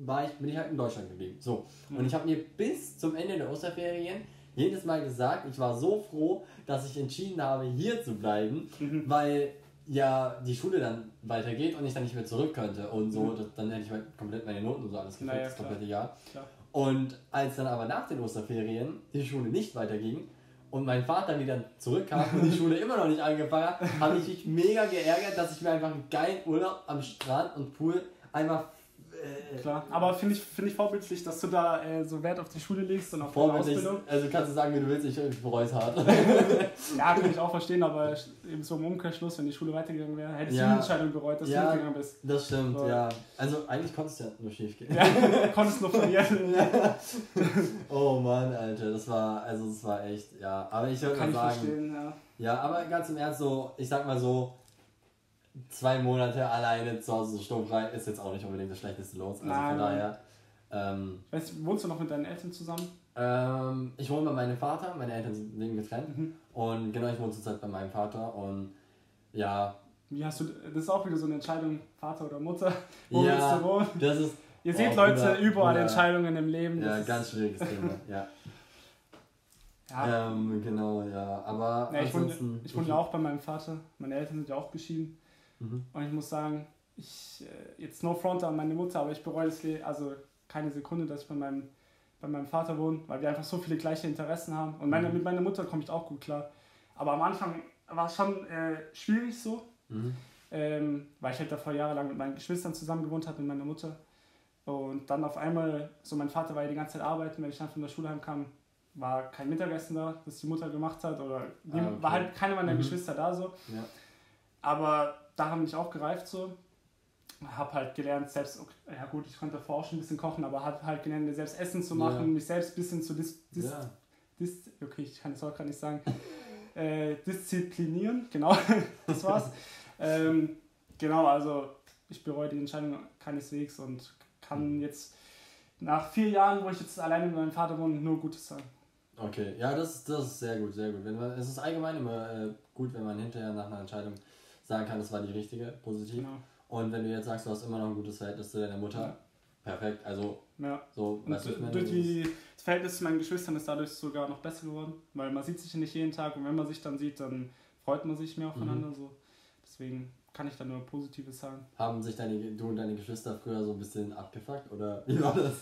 war 0.04 0.24
ich, 0.24 0.30
bin 0.38 0.48
ich 0.50 0.56
halt 0.56 0.70
in 0.70 0.76
Deutschland 0.76 1.08
geblieben. 1.08 1.36
So. 1.40 1.64
Und 1.90 2.06
ich 2.06 2.14
habe 2.14 2.26
mir 2.26 2.36
bis 2.56 2.98
zum 2.98 3.14
Ende 3.16 3.36
der 3.36 3.50
Osterferien 3.50 4.22
jedes 4.54 4.84
Mal 4.84 5.02
gesagt, 5.02 5.46
ich 5.50 5.58
war 5.58 5.74
so 5.76 6.00
froh, 6.00 6.44
dass 6.66 6.86
ich 6.90 6.98
entschieden 6.98 7.40
habe, 7.42 7.64
hier 7.64 8.02
zu 8.02 8.14
bleiben, 8.14 8.68
Mhm. 8.78 9.04
weil 9.06 9.52
ja 9.86 10.36
die 10.46 10.54
Schule 10.54 10.78
dann 10.78 11.10
weitergeht 11.22 11.76
und 11.76 11.84
ich 11.86 11.92
dann 11.94 12.02
nicht 12.04 12.14
mehr 12.14 12.24
zurück 12.24 12.54
könnte. 12.54 12.88
Und 12.90 13.10
so, 13.12 13.20
Mhm. 13.22 13.36
das, 13.36 13.46
dann 13.56 13.70
hätte 13.70 13.82
ich 13.84 13.90
halt 13.90 14.04
komplett 14.16 14.44
meine 14.46 14.60
Noten 14.60 14.84
und 14.84 14.90
so 14.90 14.98
alles 14.98 15.14
gekriegt, 15.18 15.34
Naja, 15.34 15.44
das 15.48 15.56
komplette 15.56 15.84
Jahr. 15.86 16.16
Klar. 16.30 16.44
Und 16.72 17.18
als 17.30 17.56
dann 17.56 17.66
aber 17.66 17.86
nach 17.86 18.06
den 18.08 18.20
Osterferien 18.20 19.00
die 19.12 19.24
Schule 19.24 19.50
nicht 19.50 19.74
weiterging 19.74 20.28
und 20.70 20.84
mein 20.86 21.04
Vater 21.04 21.38
wieder 21.38 21.62
zurückkam 21.78 22.24
und 22.34 22.44
die 22.50 22.56
Schule 22.56 22.76
immer 22.76 22.96
noch 22.96 23.08
nicht 23.08 23.20
angefangen 23.20 23.66
hat, 23.66 23.80
habe 24.00 24.18
ich 24.18 24.28
mich 24.28 24.46
mega 24.46 24.86
geärgert, 24.86 25.36
dass 25.36 25.56
ich 25.56 25.62
mir 25.62 25.70
einfach 25.72 25.92
einen 25.92 26.04
geilen 26.10 26.38
Urlaub 26.46 26.82
am 26.86 27.02
Strand 27.02 27.56
und 27.56 27.72
Pool 27.76 28.02
einfach 28.32 28.64
äh, 29.22 29.58
Klar, 29.60 29.84
aber 29.90 30.12
finde 30.14 30.34
ich, 30.34 30.40
find 30.42 30.68
ich 30.68 30.74
vorbildlich, 30.74 31.22
dass 31.22 31.40
du 31.40 31.46
da 31.46 31.82
äh, 31.82 32.04
so 32.04 32.22
Wert 32.22 32.40
auf 32.40 32.48
die 32.48 32.58
Schule 32.60 32.82
legst 32.82 33.14
und 33.14 33.22
auf 33.22 33.32
deine. 33.32 33.52
Ausbildung. 33.54 33.98
Also 34.06 34.26
kannst 34.30 34.50
du 34.50 34.54
sagen, 34.54 34.74
wie 34.74 34.80
du 34.80 34.86
willst, 34.88 35.06
ich 35.06 35.42
bereue 35.42 35.64
es 35.64 35.72
hart. 35.72 35.96
Ja, 36.98 37.14
kann 37.14 37.30
ich 37.30 37.38
auch 37.38 37.50
verstehen, 37.50 37.82
aber 37.82 38.14
eben 38.50 38.62
so 38.62 38.76
im 38.76 38.84
Umkehrschluss, 38.86 39.38
wenn 39.38 39.46
die 39.46 39.52
Schule 39.52 39.72
weitergegangen 39.72 40.16
wäre, 40.16 40.32
hättest 40.32 40.58
Ja. 40.58 40.64
du 40.64 40.70
die 40.72 40.76
Entscheidung 40.78 41.12
bereut, 41.12 41.40
dass 41.40 41.48
Ja. 41.48 41.60
du 41.62 41.66
mitgegangen 41.68 41.94
bist. 41.94 42.16
Das 42.22 42.46
stimmt, 42.46 42.78
So. 42.78 42.86
ja. 42.88 43.08
Also 43.36 43.56
eigentlich 43.68 43.94
konnte 43.94 44.10
es 44.12 44.18
ja 44.18 44.26
nur 44.38 44.50
schief 44.52 44.78
gehen. 44.78 44.94
Ja, 44.94 45.04
konntest 45.54 45.80
nur 45.80 45.90
verlieren. 45.90 46.54
Oh 47.88 48.20
Mann, 48.20 48.54
Alter, 48.54 48.92
das 48.92 49.08
war, 49.08 49.42
also 49.44 49.66
das 49.66 49.84
war 49.84 50.04
echt, 50.04 50.40
ja. 50.40 50.68
Aber 50.70 50.88
ich 50.88 51.00
würde 51.00 51.16
Kann 51.16 51.32
mal 51.32 51.48
ich 51.50 51.54
sagen, 51.56 51.66
verstehen, 51.66 51.94
ja. 51.94 52.12
Ja, 52.38 52.60
aber 52.60 52.84
ganz 52.86 53.08
im 53.10 53.16
Ernst, 53.18 53.38
so, 53.40 53.70
ich 53.76 53.88
sag 53.88 54.06
mal 54.06 54.18
so, 54.18 54.52
zwei 55.68 55.98
Monate 55.98 56.48
alleine 56.48 56.98
zu 57.00 57.12
Hause 57.12 57.36
so 57.36 57.42
stumpfrei 57.42 57.88
ist 57.90 58.06
jetzt 58.06 58.20
auch 58.20 58.32
nicht 58.32 58.44
unbedingt 58.44 58.70
das 58.70 58.78
schlechteste 58.78 59.18
Los. 59.18 59.40
Also 59.40 59.52
Nein, 59.52 59.68
von 59.70 59.78
daher, 59.78 60.18
ähm, 60.70 61.24
Weißt, 61.30 61.64
wohnst 61.64 61.84
du 61.84 61.88
noch 61.88 61.98
mit 62.00 62.10
deinen 62.10 62.24
Eltern 62.24 62.50
zusammen? 62.52 62.88
ähm, 63.16 63.92
ich 63.98 64.08
wohne 64.08 64.26
bei 64.30 64.32
meinem 64.32 64.56
Vater, 64.56 64.94
meine 64.96 65.12
Eltern 65.12 65.34
sind 65.34 65.58
leben 65.58 65.76
getrennt. 65.76 66.16
Mhm. 66.16 66.32
Und 66.54 66.92
genau, 66.92 67.08
ich 67.08 67.20
wohne 67.20 67.30
zurzeit 67.32 67.60
bei 67.60 67.68
meinem 67.68 67.90
Vater 67.90 68.34
und 68.34 68.72
ja, 69.34 69.74
Wie 70.10 70.24
hast 70.24 70.40
du, 70.40 70.44
das 70.44 70.84
ist 70.84 70.88
auch 70.90 71.04
wieder 71.06 71.16
so 71.16 71.26
eine 71.26 71.34
Entscheidung, 71.34 71.80
Vater 71.98 72.26
oder 72.26 72.38
Mutter, 72.40 72.72
wo 73.10 73.24
Ja. 73.24 73.32
willst 73.32 73.52
du 73.52 73.62
wohnen? 73.68 73.86
das 74.00 74.18
ist 74.18 74.34
Ihr 74.64 74.72
Oh, 74.74 74.76
seht 74.76 74.94
Leute 74.96 75.14
Bruder, 75.20 75.38
überall 75.40 75.66
Bruder. 75.72 75.80
Entscheidungen 75.82 76.36
im 76.36 76.48
Leben. 76.48 76.80
ja, 76.80 76.88
das 76.88 77.00
ist- 77.00 77.06
ganz 77.08 77.30
schwieriges 77.30 77.58
Thema, 77.68 77.90
ja. 78.08 78.26
ja. 79.90 80.28
Ähm, 80.30 80.62
genau, 80.62 81.02
ja, 81.02 81.42
aber 81.44 81.90
Ja, 81.92 82.02
ich 82.02 82.14
wohne, 82.14 82.32
ich 82.64 82.74
wohne 82.76 82.86
ja 82.88 82.96
auch 82.96 83.08
bei 83.10 83.18
meinem 83.18 83.40
Vater. 83.40 83.76
Meine 83.98 84.14
Eltern 84.14 84.36
sind 84.36 84.48
ja 84.48 84.54
auch 84.56 84.70
geschieden. 84.70 85.18
Mhm. 85.62 85.86
Und 85.92 86.02
ich 86.06 86.12
muss 86.12 86.28
sagen, 86.28 86.66
ich, 86.96 87.44
äh, 87.46 87.82
jetzt 87.82 88.02
no 88.02 88.14
front 88.14 88.44
an 88.44 88.56
meine 88.56 88.74
Mutter, 88.74 89.00
aber 89.00 89.12
ich 89.12 89.22
bereue 89.22 89.50
Le 89.62 89.84
also 89.84 90.12
keine 90.48 90.70
Sekunde, 90.70 91.06
dass 91.06 91.22
ich 91.22 91.28
bei 91.28 91.34
meinem, 91.34 91.68
bei 92.20 92.28
meinem 92.28 92.46
Vater 92.46 92.76
wohne, 92.76 93.00
weil 93.06 93.20
wir 93.22 93.28
einfach 93.30 93.44
so 93.44 93.58
viele 93.58 93.76
gleiche 93.76 94.06
Interessen 94.06 94.54
haben. 94.56 94.74
Und 94.80 94.90
meine, 94.90 95.08
Mhm. 95.08 95.14
mit 95.14 95.24
meiner 95.24 95.40
Mutter 95.40 95.64
komme 95.64 95.82
ich 95.82 95.90
auch 95.90 96.06
gut 96.06 96.20
klar. 96.20 96.50
Aber 96.94 97.12
am 97.14 97.22
Anfang 97.22 97.62
war 97.88 98.06
es 98.06 98.14
schon 98.14 98.46
äh, 98.46 98.76
schwierig 98.92 99.40
so, 99.42 99.62
Mhm. 99.88 100.14
ähm, 100.50 101.06
weil 101.20 101.32
ich 101.32 101.38
halt 101.38 101.50
davor 101.52 101.72
jahrelang 101.72 102.08
mit 102.08 102.16
meinen 102.18 102.34
Geschwistern 102.34 102.74
zusammen 102.74 103.02
gewohnt 103.04 103.26
habe, 103.26 103.38
mit 103.40 103.48
meiner 103.48 103.64
Mutter. 103.64 103.96
Und 104.64 105.08
dann 105.10 105.24
auf 105.24 105.36
einmal, 105.36 105.90
so 106.02 106.14
mein 106.16 106.28
Vater 106.30 106.54
war 106.54 106.62
ja 106.62 106.68
die 106.68 106.74
ganze 106.74 106.94
Zeit 106.98 107.02
arbeiten, 107.02 107.42
wenn 107.42 107.50
ich 107.50 107.58
dann 107.58 107.68
von 107.68 107.82
der 107.82 107.88
Schule 107.88 108.08
heimkam, 108.08 108.46
war 108.94 109.30
kein 109.30 109.48
Mittagessen 109.48 109.96
da, 109.96 110.20
das 110.24 110.38
die 110.38 110.46
Mutter 110.46 110.68
gemacht 110.68 111.02
hat 111.02 111.18
oder 111.20 111.38
Ah, 111.40 111.46
okay. 111.78 111.86
war 112.00 112.10
halt 112.12 112.34
keine 112.34 112.54
meiner 112.54 112.74
Mhm. 112.74 112.78
Geschwister 112.78 113.14
da 113.14 113.34
so. 113.34 113.44
Ja. 113.68 113.82
Aber 114.60 115.14
da 115.36 115.50
haben 115.50 115.62
mich 115.62 115.74
auch 115.74 115.90
gereift 115.90 116.26
so. 116.26 116.52
Hab 117.56 117.72
halt 117.72 117.96
gelernt, 117.96 118.30
selbst, 118.30 118.60
okay, 118.60 118.72
ja 118.96 119.04
gut, 119.06 119.26
ich 119.26 119.36
konnte 119.36 119.58
auch 119.66 119.84
schon 119.84 119.98
ein 119.98 120.00
bisschen 120.00 120.16
kochen, 120.16 120.44
aber 120.44 120.64
hab 120.64 120.80
halt 120.84 121.02
gelernt, 121.02 121.26
mir 121.26 121.34
selbst 121.34 121.58
Essen 121.58 121.82
zu 121.82 121.96
machen, 121.96 122.20
Ja. 122.20 122.26
mich 122.26 122.46
selbst 122.46 122.70
ein 122.72 122.76
bisschen 122.76 123.02
zu 123.02 123.14
dis, 123.14 123.48
dis, 123.50 123.64
Ja. 123.64 123.90
dis 124.38 124.58
okay, 124.80 125.02
ich 125.02 125.20
kann 125.20 125.32
es 125.32 125.42
auch 125.42 125.52
gerade 125.52 125.68
nicht 125.68 125.78
sagen, 125.80 126.00
äh, 126.76 127.16
disziplinieren, 127.26 128.28
genau, 128.30 128.56
das 129.08 129.24
war's. 129.24 129.50
ähm, 129.98 130.56
genau, 130.98 131.26
also 131.26 131.70
ich 132.08 132.22
bereue 132.22 132.48
die 132.48 132.58
Entscheidung 132.58 132.96
keineswegs 133.18 133.80
und 133.80 134.14
kann 134.40 134.78
jetzt 134.78 135.14
nach 135.80 136.10
vier 136.12 136.28
Jahren, 136.28 136.62
wo 136.64 136.70
ich 136.70 136.78
jetzt 136.80 137.00
alleine 137.00 137.26
mit 137.26 137.34
meinem 137.34 137.50
Vater 137.50 137.76
wohne, 137.76 137.96
nur 138.00 138.20
Gutes 138.20 138.46
sagen. 138.46 138.62
Okay, 139.16 139.54
ja, 139.58 139.74
das, 139.74 139.96
ist- 139.96 140.08
das 140.08 140.26
ist 140.26 140.38
sehr 140.38 140.60
gut, 140.60 140.74
sehr 140.74 140.92
gut. 140.92 141.04
Wenn 141.04 141.16
man, 141.16 141.32
es 141.32 141.48
ist 141.48 141.58
allgemein 141.58 141.96
immer 141.96 142.30
äh, 142.32 142.50
gut, 142.72 142.94
wenn 142.94 143.02
man 143.04 143.18
hinterher 143.18 143.52
nach 143.52 143.66
einer 143.66 143.80
Entscheidung 143.80 144.14
sagen 144.64 144.86
kann, 144.86 144.98
das 144.98 145.12
war 145.12 145.20
die 145.22 145.32
richtige, 145.32 145.66
positiv. 145.82 146.16
Genau. 146.16 146.36
Und 146.68 146.90
wenn 146.92 147.02
du 147.04 147.10
jetzt 147.10 147.26
sagst, 147.26 147.46
du 147.46 147.50
hast 147.50 147.64
immer 147.66 147.78
noch 147.78 147.88
ein 147.88 147.94
gutes 147.94 148.18
Verhältnis 148.18 148.50
zu 148.50 148.60
deiner 148.60 148.76
Mutter, 148.78 149.00
Ja. 149.00 149.16
perfekt. 149.62 150.04
Also, 150.06 150.38
Ja. 150.58 150.80
so, 150.94 151.22
Und 151.26 151.32
was 151.32 151.46
ich 151.46 151.58
meine? 151.58 151.72
durch 151.72 151.90
die, 151.90 152.22
das 152.54 152.62
Verhältnis 152.64 152.98
zu 152.98 153.04
meinen 153.04 153.18
Geschwistern 153.18 153.56
ist 153.56 153.68
dadurch 153.68 153.90
sogar 153.90 154.28
noch 154.28 154.38
besser 154.38 154.66
geworden, 154.66 154.94
weil 155.14 155.30
man 155.32 155.42
sieht 155.42 155.60
sich 155.60 155.72
ja 155.74 155.78
nicht 155.80 155.94
jeden 155.94 156.12
Tag 156.12 156.36
und 156.36 156.44
wenn 156.44 156.54
man 156.54 156.66
sich 156.66 156.80
dann 156.80 156.96
sieht, 156.98 157.20
dann 157.20 157.50
freut 157.84 158.04
man 158.04 158.16
sich 158.16 158.38
mehr 158.38 158.48
aufeinander. 158.48 158.88
Mhm. 158.88 158.94
So. 158.94 159.10
Deswegen 159.64 160.12
kann 160.32 160.46
ich 160.48 160.56
da 160.56 160.64
nur 160.64 160.80
Positives 160.86 161.40
sagen. 161.40 161.66
Haben 161.76 162.00
sich 162.02 162.16
deine, 162.16 162.38
du 162.52 162.68
und 162.68 162.76
deine 162.76 162.94
Geschwister 162.94 163.38
früher 163.42 163.62
so 163.64 163.72
ein 163.72 163.78
bisschen 163.78 164.12
abgefuckt 164.14 164.70
oder 164.72 165.02
wie 165.06 165.20
war 165.20 165.34
das? 165.34 165.54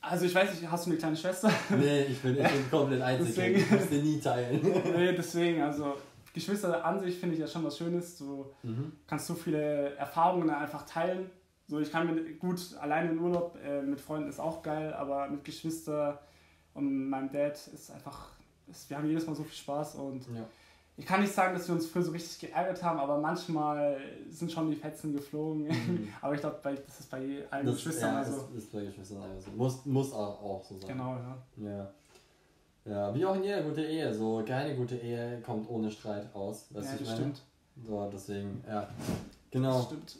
Also 0.00 0.26
ich 0.26 0.34
weiß 0.34 0.50
nicht, 0.60 0.70
hast 0.70 0.86
du 0.86 0.90
eine 0.90 0.98
kleine 0.98 1.16
Schwester? 1.16 1.50
Nee, 1.70 2.02
ich 2.04 2.20
bin, 2.20 2.36
ich 2.36 2.42
bin 2.42 2.70
komplett 2.70 3.00
einzig. 3.00 3.34
Deswegen- 3.34 3.58
Ich 3.58 3.70
muss 3.70 3.88
den 3.88 4.04
nie 4.04 4.20
teilen. 4.20 4.60
nee, 4.96 5.12
deswegen, 5.12 5.62
also 5.62 5.96
Geschwister 6.34 6.84
an 6.84 7.00
sich 7.00 7.18
finde 7.18 7.34
ich 7.36 7.40
ja 7.40 7.46
schon 7.46 7.64
was 7.64 7.78
Schönes. 7.78 8.18
Du 8.18 8.46
Mhm. 8.62 8.92
kannst 9.06 9.26
so 9.26 9.34
viele 9.34 9.94
Erfahrungen 9.96 10.50
einfach 10.50 10.84
teilen. 10.84 11.30
So, 11.66 11.78
ich 11.80 11.90
kann 11.90 12.12
mir 12.14 12.34
gut 12.34 12.60
alleine 12.78 13.12
in 13.12 13.18
Urlaub 13.18 13.56
äh, 13.64 13.80
mit 13.80 13.98
Freunden 14.00 14.28
ist 14.28 14.38
auch 14.38 14.62
geil, 14.62 14.92
aber 14.92 15.28
mit 15.28 15.44
Geschwister 15.44 16.20
und 16.74 17.08
meinem 17.08 17.30
Dad 17.32 17.52
ist 17.72 17.90
einfach, 17.90 18.28
ist, 18.66 18.90
wir 18.90 18.98
haben 18.98 19.06
jedes 19.08 19.26
Mal 19.26 19.34
so 19.34 19.44
viel 19.44 19.54
Spaß 19.54 19.94
und 19.94 20.26
Ja. 20.34 20.44
ich 20.98 21.06
kann 21.06 21.22
nicht 21.22 21.32
sagen, 21.32 21.54
dass 21.54 21.66
wir 21.68 21.74
uns 21.74 21.86
früher 21.86 22.02
so 22.02 22.10
richtig 22.10 22.38
geärgert 22.50 22.82
haben, 22.82 22.98
aber 22.98 23.18
manchmal 23.18 23.98
sind 24.28 24.52
schon 24.52 24.68
die 24.70 24.76
Fetzen 24.76 25.14
geflogen. 25.14 25.68
Mhm. 25.68 26.08
aber 26.20 26.34
ich 26.34 26.40
glaube, 26.40 26.58
das 26.86 27.00
ist 27.00 27.10
bei 27.10 27.46
allen 27.50 27.64
Das 27.64 27.76
Geschwistern 27.76 28.12
ja, 28.12 28.18
also. 28.18 28.36
ist, 28.52 28.64
ist 28.64 28.72
bei 28.72 28.84
Geschwistern 28.84 29.22
einfach 29.22 29.40
so. 29.40 29.50
Muss, 29.52 29.86
muss 29.86 30.12
auch, 30.12 30.42
auch 30.42 30.64
so 30.64 30.76
sein. 30.76 30.88
Genau, 30.90 31.16
ja. 31.16 31.38
Ja. 31.70 31.90
Ja, 32.86 33.14
wie 33.14 33.24
auch 33.24 33.34
in 33.36 33.44
jeder 33.44 33.62
gute 33.62 33.82
Ehe. 33.82 34.12
So, 34.12 34.42
keine 34.46 34.74
gute 34.76 34.96
Ehe 34.96 35.40
kommt 35.44 35.68
ohne 35.70 35.90
Streit 35.90 36.26
raus. 36.34 36.66
Weißt 36.70 36.92
ja, 36.92 36.98
das 36.98 37.06
meine? 37.08 37.16
stimmt. 37.18 37.42
So, 37.86 38.10
deswegen, 38.12 38.62
ja. 38.68 38.80
Das 38.82 38.88
Genau. 39.50 39.80
stimmt. 39.82 40.16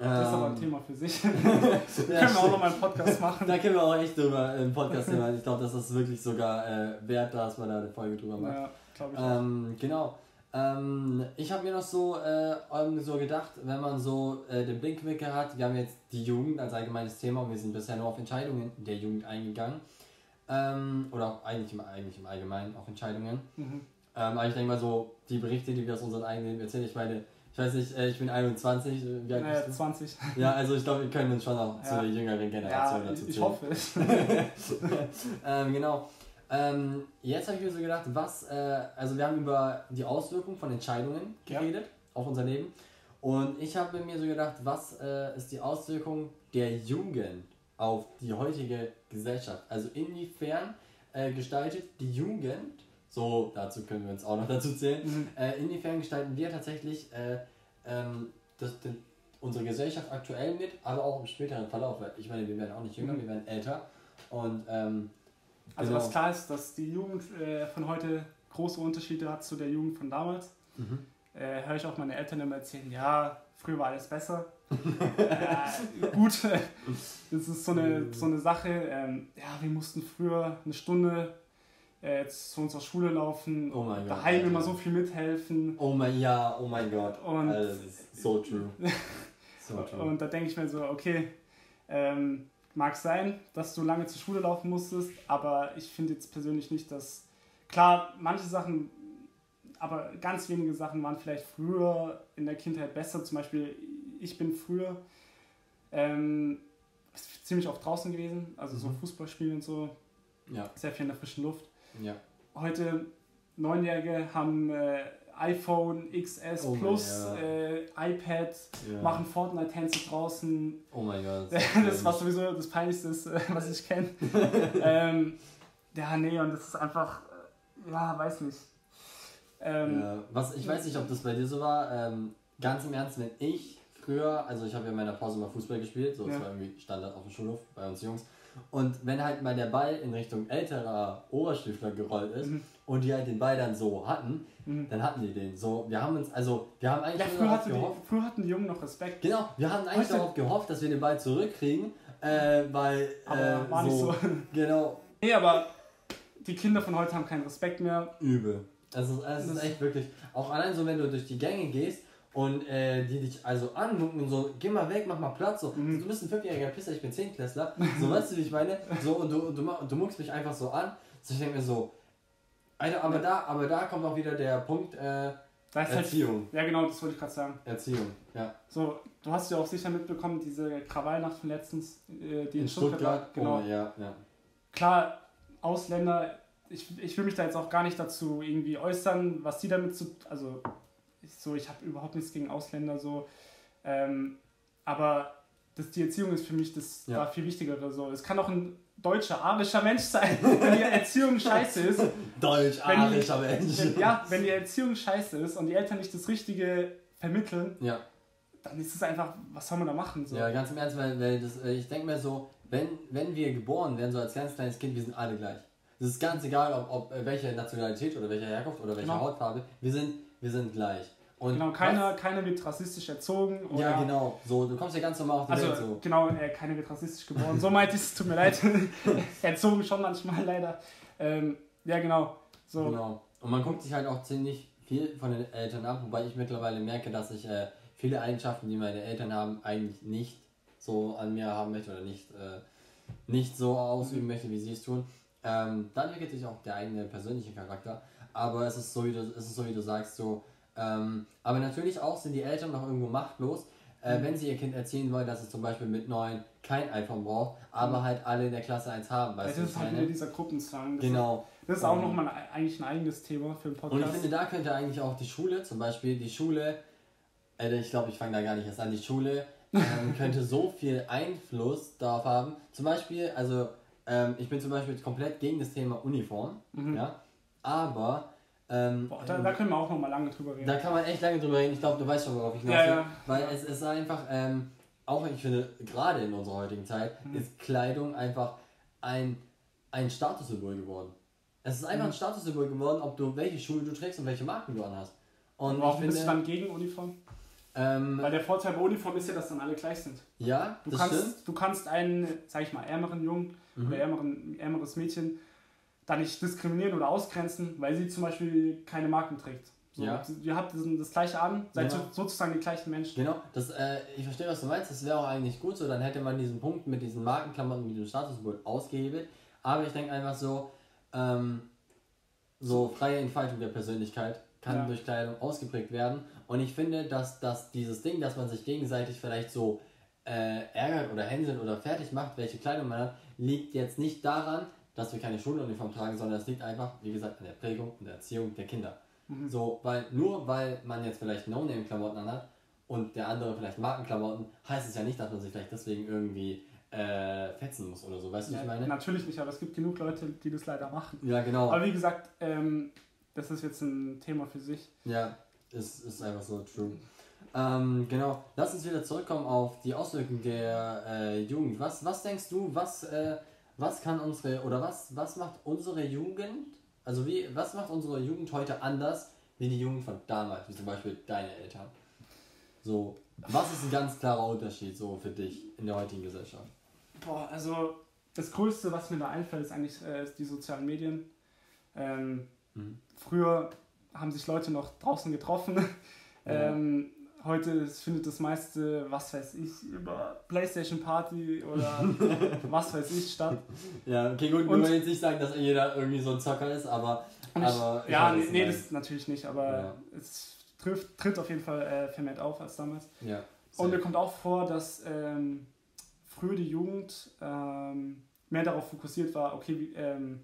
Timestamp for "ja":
1.24-1.30, 8.54-8.70, 30.36-30.52, 31.94-32.00, 33.04-33.10, 41.46-41.60, 72.90-73.40, 79.36-79.44, 86.20-86.56, 110.52-110.70, 112.02-112.14, 118.90-119.02, 125.94-126.16, 127.92-128.18, 130.00-130.18, 134.86-134.90, 136.36-136.40, 147.20-147.26, 176.52-176.64, 178.34-178.54, 179.50-179.56, 183.68-183.92, 183.98-184.14, 197.06-197.24, 203.98-204.24, 207.80-208.00, 210.36-210.50, 223.90-224.00, 224.96-225.02, 231.84-232.00, 259.56-259.62, 276.96-277.16, 282.76-282.86, 282.86-283.06, 299.28-299.34, 300.38-300.78, 310.04-310.22, 324.76-324.86, 344.96-345.04, 348.54-348.58, 351.22-351.42, 355.04-355.36, 386.44-386.70, 394.06-394.32, 398.12-398.32, 399.64-399.94, 403.20-403.42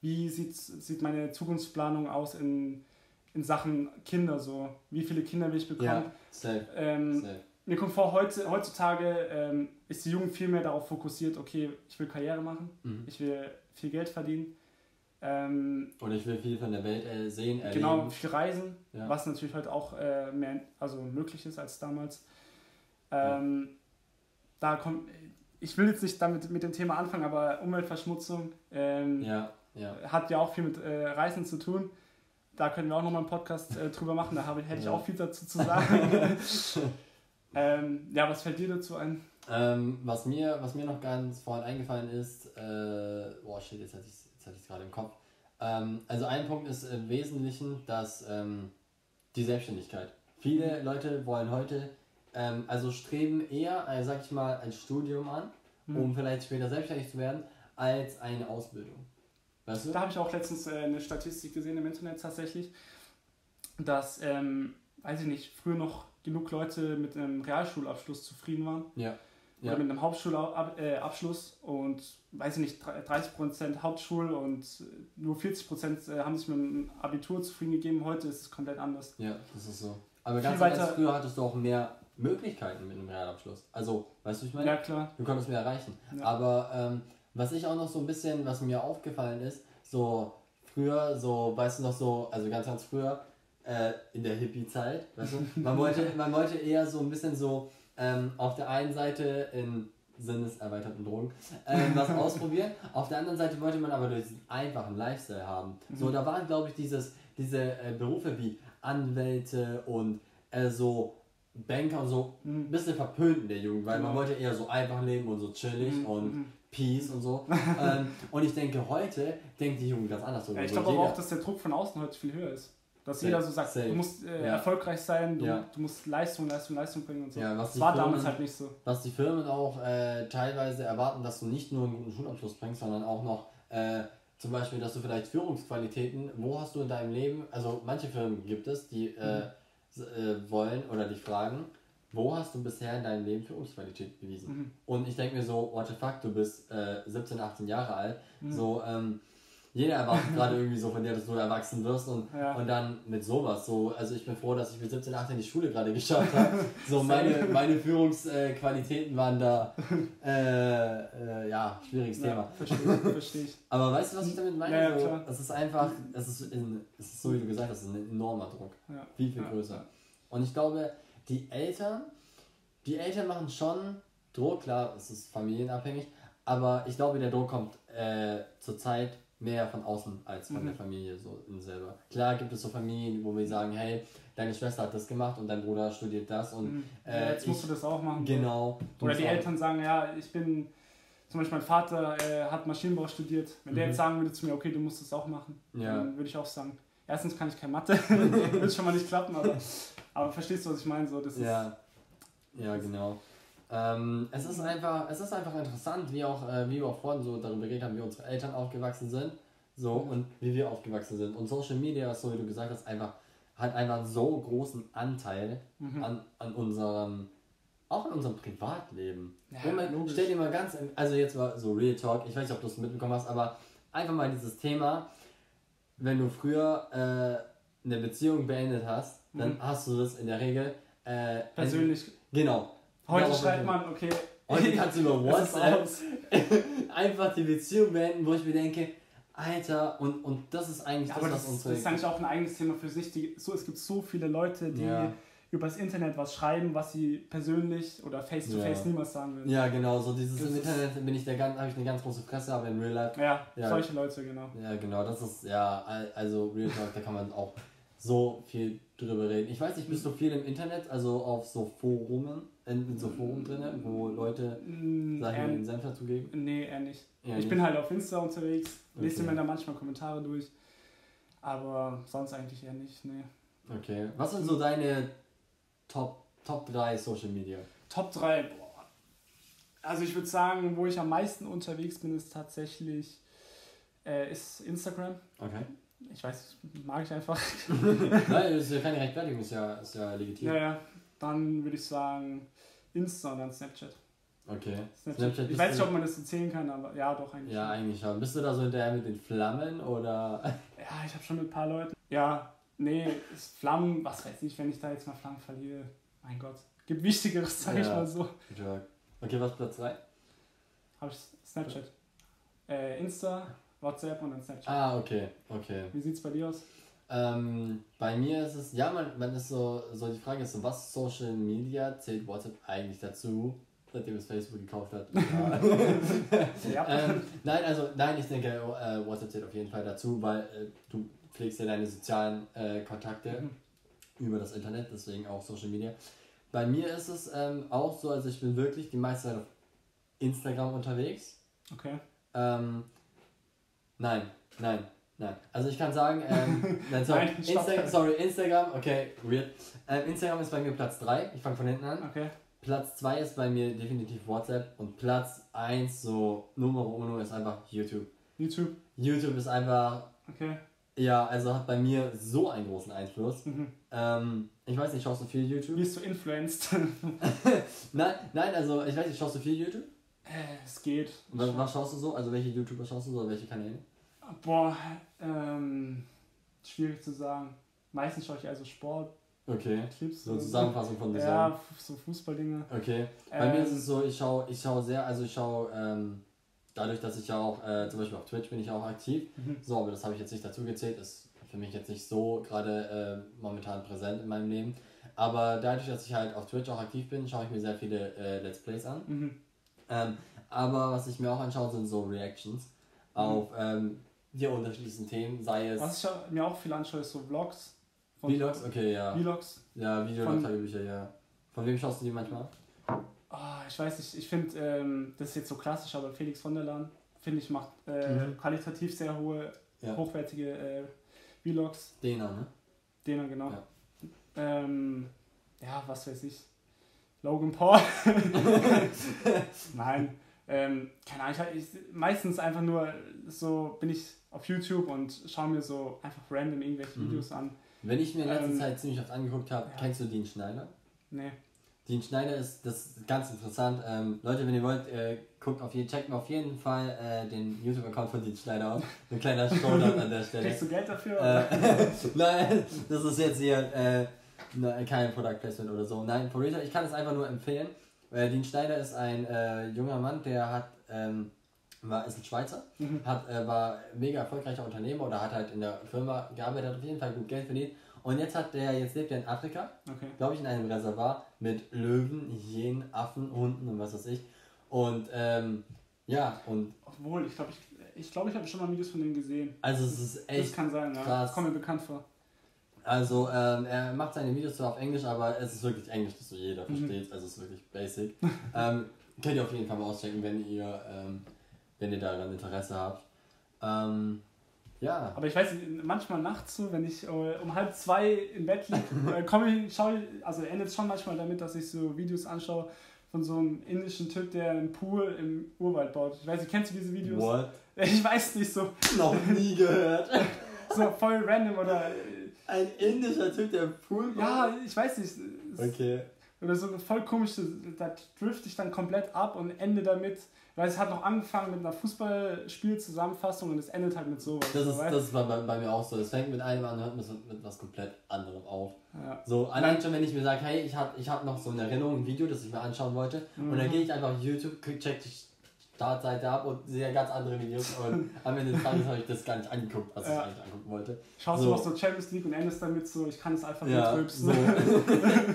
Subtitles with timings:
[0.00, 2.84] wie sieht, sieht meine Zukunftsplanung aus in,
[3.34, 4.68] in Sachen Kinder so?
[4.90, 5.88] Wie viele Kinder will ich bekommen?
[5.88, 6.66] Ja, safe.
[6.74, 7.40] Ähm, safe.
[7.66, 12.00] Mir kommt vor, heute, heutzutage ähm, ist die Jugend viel mehr darauf fokussiert, okay, ich
[12.00, 13.04] will Karriere machen, mhm.
[13.06, 14.56] ich will viel Geld verdienen.
[15.22, 17.80] Ähm, und ich will viel von der Welt äh, sehen, erleben.
[17.80, 19.08] Genau, viel reisen, ja.
[19.08, 22.24] was natürlich heute auch äh, mehr also möglich ist als damals.
[23.12, 23.76] Ähm, ja.
[24.58, 25.08] Da kommt,
[25.60, 29.52] ich will jetzt nicht damit mit dem Thema anfangen, aber Umweltverschmutzung ähm, ja.
[30.08, 31.90] hat ja auch viel mit äh, Reisen zu tun.
[32.56, 35.04] Da können wir auch nochmal einen Podcast äh, drüber machen, da habe, hätte ich auch
[35.04, 36.36] viel dazu zu sagen.
[37.54, 39.24] ähm, ja, was fällt dir dazu ein?
[39.48, 44.04] Ähm, was, mir, was mir noch ganz vorhin eingefallen ist, äh, boah shit, jetzt hatte
[44.06, 45.14] ich es gerade im Kopf.
[45.60, 48.70] Ähm, also ein Punkt ist im Wesentlichen, dass ähm,
[49.36, 50.12] die Selbstständigkeit.
[50.38, 51.90] Viele Leute wollen heute
[52.34, 55.50] ähm, also streben eher, äh, sag ich mal, ein Studium an,
[55.86, 55.96] mhm.
[55.96, 57.42] um vielleicht später selbstständig zu werden,
[57.76, 59.06] als eine Ausbildung.
[59.70, 59.92] Weißt du?
[59.92, 62.72] Da habe ich auch letztens äh, eine Statistik gesehen im Internet tatsächlich,
[63.78, 68.84] dass, ähm, weiß ich nicht, früher noch genug Leute mit einem Realschulabschluss zufrieden waren.
[68.96, 69.16] Ja.
[69.62, 69.72] Ja.
[69.72, 72.02] Oder mit einem Hauptschulabschluss äh, und,
[72.32, 74.64] weiß ich nicht, 30% Hauptschul und
[75.16, 78.04] nur 40% äh, haben sich mit dem Abitur zufrieden gegeben.
[78.04, 79.14] Heute ist es komplett anders.
[79.18, 79.98] Ja, das ist so.
[80.24, 83.66] Aber ganz ehrlich, früher hattest du auch mehr Möglichkeiten mit einem Realabschluss.
[83.72, 84.66] Also, weißt du, ich meine?
[84.66, 85.12] Ja, klar.
[85.18, 85.96] Du konntest mehr erreichen.
[86.16, 86.24] Ja.
[86.24, 87.02] Aber ähm,
[87.34, 90.32] was ich auch noch so ein bisschen, was mir aufgefallen ist, so
[90.74, 93.20] früher, so, weißt du noch so, also ganz, ganz früher,
[93.64, 97.70] äh, in der Hippie-Zeit, weißt du, man wollte, man wollte eher so ein bisschen so
[97.96, 101.32] ähm, auf der einen Seite in sinneserweiterten Drogen
[101.66, 105.78] ähm, was ausprobieren, auf der anderen Seite wollte man aber durch diesen einfachen Lifestyle haben.
[105.96, 106.12] So, mhm.
[106.12, 110.20] da waren, glaube ich, dieses, diese äh, Berufe wie Anwälte und
[110.50, 111.14] äh, so
[111.54, 112.60] Banker und so mhm.
[112.60, 114.08] ein bisschen verpönt in der Jugend, weil genau.
[114.10, 116.06] man wollte eher so einfach leben und so chillig mhm.
[116.06, 116.44] und mhm.
[116.70, 117.46] Peace und so.
[117.80, 120.48] ähm, und ich denke, heute denkt die Jugend ganz anders.
[120.54, 122.72] Ja, ich glaube aber auch, dass der Druck von außen heute viel höher ist.
[123.04, 123.88] Dass jeder so sagt, safe.
[123.88, 124.52] du musst äh, Ja.
[124.52, 125.64] erfolgreich sein, du, Ja.
[125.74, 127.40] du musst Leistung, Leistung, Leistung bringen und so.
[127.40, 128.70] Ja, was das die war Firmen- damals halt nicht so.
[128.84, 132.80] Was die Firmen auch äh, teilweise erwarten, dass du nicht nur einen guten Schulabschluss bringst,
[132.80, 134.02] sondern auch noch äh,
[134.38, 138.44] zum Beispiel, dass du vielleicht Führungsqualitäten, wo hast du in deinem Leben, also manche Firmen
[138.46, 139.48] gibt es, die äh, s-
[139.98, 141.66] äh, wollen oder die fragen,
[142.12, 144.56] wo hast du bisher in deinem Leben Führungsqualität bewiesen?
[144.56, 144.70] Mhm.
[144.86, 148.16] Und ich denke mir so, what the fuck, du bist äh, 17, 18 Jahre alt,
[148.40, 148.52] Mhm.
[148.52, 149.20] so, ähm,
[149.72, 152.54] jeder erwartet gerade irgendwie so von dir, dass du erwachsen wirst und, Ja.
[152.54, 155.42] und dann mit sowas so, also ich bin froh, dass ich mit 17, 18 die
[155.44, 156.64] Schule gerade geschafft habe.
[156.88, 159.72] So meine, meine Führungsqualitäten waren da,
[160.24, 162.34] äh, äh, ja, schwieriges Thema.
[162.34, 163.56] Ja, verstehe versteh ich.
[163.68, 164.76] Aber weißt du, was ich damit meine?
[164.76, 167.84] Ja, so, es ist einfach, es ist, in, es ist so wie du gesagt hast,
[167.86, 168.72] ein enormer Druck.
[169.16, 169.84] Viel, viel größer.
[170.30, 170.90] Und ich glaube,
[171.28, 172.02] die Eltern,
[172.86, 173.96] die Eltern machen schon
[174.32, 176.06] Druck, klar, es ist familienabhängig,
[176.44, 179.10] aber ich glaube, der Druck kommt äh, zurzeit
[179.40, 180.66] mehr von außen als von Mhm.
[180.66, 181.94] der Familie so in selber.
[182.10, 184.02] Klar gibt es so Familien, wo wir sagen, hey,
[184.36, 186.84] deine Schwester hat das gemacht und dein Bruder studiert das und Mhm.
[187.06, 188.24] äh, jetzt musst ich- du das auch machen.
[188.24, 188.78] genau.
[189.00, 190.66] Oder musst die Eltern sagen, ja, ich bin,
[191.28, 193.50] zum Beispiel mein Vater äh, hat Maschinenbau studiert.
[193.64, 193.90] Wenn der Mhm.
[193.90, 195.96] jetzt sagen würde zu mir, okay, du musst das auch machen, Ja.
[195.96, 196.76] dann würde ich auch sagen,
[197.06, 197.92] erstens kann ich kein Mathe,
[198.62, 199.56] wird schon mal nicht klappen, aber,
[200.12, 201.08] aber verstehst du, was ich meine?
[201.08, 201.76] So, das ist, Ja,
[202.54, 203.18] ja genau.
[203.72, 207.22] Ähm, es ist einfach, es ist einfach interessant, wie auch, äh, wie wir auch vorhin
[207.22, 209.32] so darüber geredet haben, wie unsere Eltern aufgewachsen sind,
[209.76, 211.36] so und wie wir aufgewachsen sind.
[211.36, 213.14] Und Social Media, so wie du gesagt hast, einfach
[213.56, 216.02] hat einfach einen so großen Anteil Mhm.
[216.02, 217.28] an, an unserem,
[217.88, 219.36] auch an unserem Privatleben.
[219.50, 222.52] Ja, man, stell dir mal ganz, also jetzt mal so Real Talk, ich weiß nicht,
[222.52, 223.56] ob du es mitbekommen hast, aber
[223.92, 225.06] einfach mal dieses Thema,
[225.98, 229.62] wenn du früher äh, eine Beziehung beendet hast, dann Mhm.
[229.62, 232.10] hast du das in der Regel äh, persönlich.
[232.32, 232.70] Genau.
[233.10, 234.08] Heute schreibt man, okay,
[234.48, 235.88] Heute kannst du über WhatsApp
[236.94, 238.88] einfach die Beziehung beenden, wo ich mir denke,
[239.32, 241.74] Alter, und, und das ist eigentlich Ja, das, aber was das, das unsere.
[241.74, 243.10] ist eigentlich auch ein eigenes Thema für sich.
[243.12, 245.12] Die, so, es gibt so viele Leute, die Ja.
[245.50, 248.86] übers Internet was schreiben, was sie persönlich oder face-to-face Ja.
[248.86, 249.48] niemals sagen würden.
[249.50, 252.02] ja, genau, so dieses Das im Internet bin ich der ganz, habe ich eine ganz
[252.02, 253.20] große Fresse, aber in Real Life.
[253.20, 253.68] Ja, Ja.
[253.68, 254.48] solche Leute, genau.
[254.60, 257.54] Ja, genau, das ist, ja, al- also Real Talk, da kann man auch
[257.96, 259.50] so viel drüber reden.
[259.50, 263.08] Ich weiß nicht, bist du viel im Internet, also auf so Forumen, in, in so
[263.08, 266.44] Foren drin, wo Leute, Mm, eher- mal, den Senf dazugeben?
[266.44, 267.04] Nee, eher nicht.
[267.22, 267.48] Ja, ich nicht?
[267.48, 269.30] bin halt auf Insta unterwegs, lese Okay.
[269.30, 270.50] mir da manchmal Kommentare durch.
[271.42, 273.22] Aber sonst eigentlich eher nicht, nee.
[273.74, 274.08] Okay.
[274.16, 275.10] Was sind so deine
[275.88, 277.58] Top, Top 3 Social Media?
[277.88, 278.84] Top 3, boah.
[279.82, 283.18] Also ich würde sagen, wo ich am meisten unterwegs bin, ist tatsächlich
[284.04, 285.14] äh, ist Instagram.
[285.38, 285.62] Okay.
[286.12, 287.38] Ich weiß, mag ich einfach.
[287.68, 290.48] Nein, das ist ja keine Rechtfertigung, ist ja, ist ja legitim.
[290.48, 290.80] ja, ja.
[291.20, 292.48] Dann würde ich sagen
[292.94, 293.94] Insta und dann Snapchat.
[294.46, 294.74] Okay.
[294.96, 295.14] Snapchat.
[295.16, 297.54] Snapchat ich weiß nicht, ob man das so zählen kann, aber ja, doch eigentlich.
[297.54, 297.72] Ja, schon.
[297.72, 298.18] eigentlich schon.
[298.18, 300.42] Bist du da so hinterher mit den Flammen oder?
[300.78, 301.92] Ja, ich habe schon mit ein paar Leuten.
[302.08, 303.06] Ja, nee,
[303.58, 305.84] Flammen, was weiß ich, wenn ich da jetzt mal Flammen verliere.
[306.22, 306.56] Mein Gott.
[306.86, 307.94] Gibt Wichtigeres, sag ich Ja.
[307.96, 308.28] mal so.
[309.20, 309.94] Okay, was Platz 3?
[311.00, 311.92] Habe ich Snapchat.
[312.68, 313.46] Äh, Insta,
[313.80, 314.68] WhatsApp und dann Snapchat.
[314.68, 315.84] Ah, okay, okay.
[315.92, 316.64] Wie sieht's bei dir aus?
[317.10, 320.62] Ähm, bei mir ist es, ja, man, man ist so, so die Frage ist so,
[320.62, 323.58] was Social Media zählt WhatsApp eigentlich dazu,
[323.92, 325.08] seitdem es Facebook gekauft hat?
[326.72, 326.86] Ja.
[326.88, 330.66] Ähm, nein, also, nein, ich denke, äh, WhatsApp zählt auf jeden Fall dazu, weil äh,
[330.88, 333.42] du pflegst ja deine sozialen äh, Kontakte
[334.20, 334.26] Mhm.
[334.26, 335.92] über das Internet, deswegen auch Social Media.
[336.52, 339.46] Bei mir ist es ähm, auch so, also ich bin wirklich die meiste Zeit auf
[340.18, 341.38] Instagram unterwegs.
[341.72, 341.98] Okay.
[342.34, 342.84] Ähm,
[343.98, 344.22] nein,
[344.58, 344.84] nein,
[345.20, 345.36] nein.
[345.52, 347.36] Also ich kann sagen, ähm, nein, sorry, Nein.
[347.36, 349.50] Insta sorry, Instagram, okay, weird.
[349.86, 352.02] Ähm, Instagram ist bei mir Platz 3, ich fange von hinten an.
[352.10, 352.28] Okay.
[352.60, 357.62] Platz 2 ist bei mir definitiv WhatsApp und Platz 1, so Nummer uno, ist einfach
[357.70, 358.06] YouTube.
[358.36, 358.76] YouTube.
[358.96, 360.58] YouTube ist einfach, Okay.
[360.96, 363.46] ja, also hat bei mir so einen großen Einfluss.
[363.46, 363.68] Mhm.
[363.90, 365.76] Ähm, ich weiß nicht, schaust du viel YouTube?
[365.76, 366.68] Bist du influenced?
[367.92, 369.84] Nein, nein, also ich weiß nicht, schaust du viel YouTube?
[370.24, 371.10] äh, es geht.
[371.32, 372.14] Was, was schaust du so?
[372.14, 373.78] Also welche YouTuber schaust du so oder welche Kanäle?
[374.42, 374.76] Boah,
[375.22, 376.04] ähm,
[376.64, 377.54] schwierig zu sagen.
[377.92, 379.12] Meistens schaue ich also Sport,
[379.46, 379.82] Okay.
[379.98, 380.24] Clips.
[380.24, 381.28] So oder Zusammenfassung von Design.
[381.28, 382.64] Ja, so Fußballdinge.
[382.70, 383.06] Okay.
[383.30, 386.22] Bei mir Ähm, ist es so, ich schaue ich schau sehr, also ich schaue, ähm,
[386.74, 389.28] dadurch, dass ich ja auch, äh, zum Beispiel auf Twitch bin ich auch aktiv.
[389.36, 389.56] Mhm.
[389.60, 392.44] So, aber das habe ich jetzt nicht dazu gezählt, ist für mich jetzt nicht so
[392.46, 394.76] gerade äh, momentan präsent in meinem Leben.
[395.16, 398.14] Aber dadurch, dass ich halt auf Twitch auch aktiv bin, schaue ich mir sehr viele
[398.14, 399.02] äh, Let's Plays an.
[399.08, 399.30] Mhm.
[399.88, 400.16] Ähm,
[400.48, 402.70] aber was ich mir auch anschaue, sind so Reactions
[403.14, 403.98] auf ähm,
[404.32, 407.74] die unterschiedlichsten Themen, sei es Was ich mir auch viel anschaue, ist so Vlogs.
[408.20, 409.14] Von- Vlogs, okay, ja.
[409.16, 409.64] Vlogs.
[409.74, 411.12] Ja, Videotagebücher, ja.
[411.52, 412.46] Von wem schaust du die manchmal?
[413.28, 416.54] Ah, ich weiß nicht, ich finde, ähm, das ist jetzt so klassisch, aber Felix von
[416.54, 418.36] der Lahn, finde ich, macht äh, Mhm.
[418.38, 419.96] qualitativ sehr hohe, Ja.
[419.96, 420.84] hochwertige äh,
[421.42, 421.94] Vlogs.
[422.02, 422.46] Dena, ne?
[423.06, 423.50] Dena, genau.
[423.50, 423.62] Ja.
[424.36, 425.08] Ähm,
[425.60, 426.44] ja, was weiß ich.
[427.22, 427.78] Logan Paul.
[429.74, 430.18] Nein.
[430.50, 432.92] Ähm, keine Ahnung, ich, ich, meistens einfach nur
[433.28, 437.10] so bin ich auf YouTube und schaue mir so einfach random irgendwelche Mhm.
[437.10, 437.50] Videos an.
[437.82, 439.76] Wenn ich mir in letzter Ähm, Zeit ziemlich oft angeguckt habe, ja.
[439.78, 440.68] kennst du Dean Schneider?
[441.10, 441.30] Nee.
[441.88, 443.82] Dean Schneider ist das ist ganz interessant.
[443.86, 447.28] Ähm, Leute, wenn ihr wollt, äh, guckt auf jeden, checkt mir auf jeden Fall äh,
[447.28, 448.82] den YouTube-Account von Dean Schneider aus.
[449.10, 450.46] Ein kleiner Showdown an der Stelle.
[450.48, 451.18] Kriegst du Geld dafür?
[451.20, 451.46] Äh,
[452.14, 454.06] nein, das ist jetzt hier äh,
[454.54, 456.04] ne, kein Product Placement oder so.
[456.04, 457.68] Nein, real, ich kann es einfach nur empfehlen.
[458.10, 461.30] Äh, Dean Schneider ist ein äh, junger Mann, der hat, ähm,
[461.82, 463.00] war, ist ein Schweizer, Mhm.
[463.04, 466.84] hat, äh, war mega erfolgreicher Unternehmer oder hat halt in der Firma gearbeitet, hat auf
[466.84, 467.72] jeden Fall gut Geld verdient.
[468.02, 470.06] Und jetzt hat der, jetzt lebt er in Afrika, Okay.
[470.16, 474.22] glaube ich, in einem Reservat mit Löwen, Hyänen, Affen, Hunden und was weiß ich.
[474.70, 475.64] Und ähm,
[476.06, 479.14] ja, und Obwohl, ich glaube, ich, ich, glaub, ich habe schon mal Videos von dem
[479.14, 479.54] gesehen.
[479.60, 481.02] also es ist das echt kann sein, ja.
[481.02, 481.26] krass.
[481.28, 482.04] Das kommt mir bekannt vor.
[482.84, 486.28] Also, ähm, er macht seine Videos zwar auf Englisch, aber es ist wirklich Englisch, das
[486.30, 486.76] so jeder Mhm.
[486.76, 487.12] versteht.
[487.12, 488.14] Also, es ist wirklich basic.
[488.54, 488.86] ähm,
[489.22, 491.22] könnt ihr auf jeden Fall mal auschecken, wenn ihr, ähm,
[491.78, 493.02] wenn ihr daran Interesse habt.
[493.62, 494.22] Ähm,
[494.80, 495.12] ja.
[495.14, 497.08] Aber ich weiß, nicht, manchmal nachts so, wenn ich äh,
[497.42, 498.82] um halb zwei im Bett liege,
[499.18, 502.66] äh, komme ich, schaue, also endet es schon manchmal damit, dass ich so Videos anschaue
[503.10, 506.16] von so einem indischen Typ, der einen Pool im Urwald baut.
[506.20, 507.20] Ich weiß nicht, kennst du diese Videos?
[507.22, 507.48] What?
[507.76, 510.10] Ich weiß nicht, so, Noch nie gehört.
[510.74, 511.90] so voll random oder.
[512.50, 515.14] Ein indischer Typ, der Pool Ja, ich weiß nicht.
[515.58, 516.00] Okay.
[516.42, 517.42] Oder so eine voll komische,
[517.78, 520.18] da drift ich dann komplett ab und ende damit.
[520.56, 524.48] Weil es hat noch angefangen mit einer Fußballspielzusammenfassung und es endet halt mit sowas.
[524.52, 524.94] Das ist, weißt?
[524.94, 525.96] das war bei, bei mir auch so.
[525.96, 528.72] Es fängt mit einem an und hört mit, mit was komplett anderem auf.
[528.94, 529.22] ja.
[529.26, 531.62] So, allein schon, wenn ich mir sage, hey, ich habe ich hab noch so eine
[531.62, 533.22] Erinnerung, ein Video, das ich mir anschauen wollte.
[533.36, 533.70] Und dann Mhm.
[533.70, 535.00] gehe ich einfach auf YouTube, check
[535.84, 537.74] Startseite ab und sehe ganz andere Videos.
[537.78, 540.22] Und am Ende des Tages habe ich das gar nicht angeguckt, was ich Ja.
[540.24, 541.00] eigentlich angucken wollte.
[541.16, 541.48] Schaust So.
[541.48, 544.10] du auch so Champions League und endest damit so, ich kann es einfach Ja, nicht
[544.10, 544.30] so.
[544.30, 545.34] rülpsen.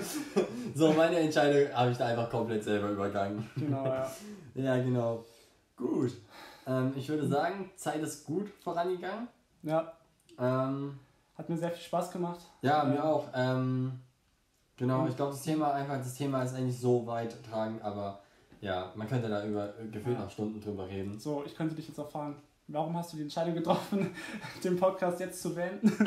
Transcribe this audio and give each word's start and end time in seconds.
so, 0.76 0.92
meine 0.92 1.18
Entscheidung 1.18 1.74
habe 1.74 1.90
ich 1.90 1.98
da 1.98 2.06
einfach 2.06 2.30
komplett 2.30 2.62
selber 2.62 2.90
übergangen. 2.90 3.50
genau, 3.56 3.86
ja. 3.86 4.08
Ja, 4.54 4.76
genau. 4.76 5.24
Gut. 5.76 6.12
Ähm, 6.64 6.92
ich 6.96 7.08
würde 7.08 7.26
sagen, 7.26 7.70
Zeit 7.76 8.00
ist 8.00 8.24
gut 8.24 8.48
vorangegangen. 8.62 9.26
Ja, 9.64 9.92
Ähm, 10.38 10.96
hat 11.36 11.48
mir 11.48 11.56
sehr 11.56 11.70
viel 11.72 11.82
Spaß 11.82 12.12
gemacht. 12.12 12.38
ja, 12.62 12.84
Ähm, 12.84 12.90
mir 12.92 13.04
auch. 13.04 13.26
Ähm, 13.34 13.98
genau, 14.76 15.08
ich 15.08 15.16
glaube, 15.16 15.32
das 15.32 15.42
Thema 15.42 15.72
einfach, 15.72 15.98
das 15.98 16.14
Thema 16.14 16.44
ist 16.44 16.54
eigentlich 16.54 16.78
so 16.80 17.04
weit 17.06 17.34
tragend, 17.50 17.82
aber 17.82 18.20
ja, 18.66 18.92
man 18.94 19.08
könnte 19.08 19.28
da 19.28 19.44
über 19.46 19.68
äh, 19.78 19.86
gefühlt 19.90 20.16
Ja. 20.18 20.24
noch 20.24 20.30
Stunden 20.30 20.60
drüber 20.60 20.86
reden. 20.88 21.18
So, 21.18 21.42
ich 21.46 21.54
könnte 21.54 21.74
dich 21.74 21.88
jetzt 21.88 21.98
auch 21.98 22.10
fragen, 22.10 22.36
warum 22.68 22.96
hast 22.96 23.12
du 23.12 23.16
die 23.16 23.22
Entscheidung 23.22 23.54
getroffen, 23.54 24.10
den 24.64 24.76
Podcast 24.76 25.20
jetzt 25.20 25.40
zu 25.40 25.54
beenden? 25.54 25.92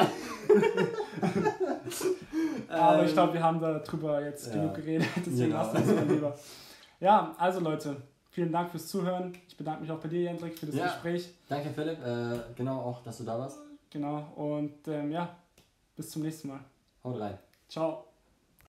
Aber 2.69 3.03
ich 3.03 3.09
Ähm, 3.09 3.13
glaube, 3.13 3.33
wir 3.33 3.43
haben 3.43 3.59
darüber 3.59 4.23
jetzt 4.23 4.47
ja. 4.47 4.53
genug 4.53 4.75
geredet, 4.75 5.07
deswegen 5.17 5.51
Genau. 5.51 5.57
lassen 5.57 5.87
wir 5.87 5.97
es 6.03 6.07
lieber. 6.09 6.37
Ja, 6.99 7.33
also 7.37 7.59
Leute, 7.61 7.95
vielen 8.29 8.51
Dank 8.51 8.69
fürs 8.71 8.87
Zuhören. 8.87 9.33
Ich 9.47 9.57
bedanke 9.57 9.81
mich 9.81 9.91
auch 9.91 9.99
bei 9.99 10.09
dir, 10.09 10.21
Jendrik, 10.23 10.57
für 10.59 10.65
das 10.67 10.75
Ja. 10.75 10.85
Gespräch. 10.85 11.33
Danke, 11.47 11.69
Philipp. 11.69 11.97
Äh, 12.05 12.39
genau 12.55 12.81
auch, 12.81 13.01
dass 13.03 13.17
du 13.17 13.23
da 13.23 13.39
warst. 13.39 13.57
Genau, 13.89 14.23
und 14.35 14.87
ähm, 14.87 15.11
ja, 15.11 15.29
bis 15.95 16.11
zum 16.11 16.21
nächsten 16.21 16.49
Mal. 16.49 16.59
Haut 17.03 17.19
rein. 17.19 17.37
Ciao. 17.67 18.08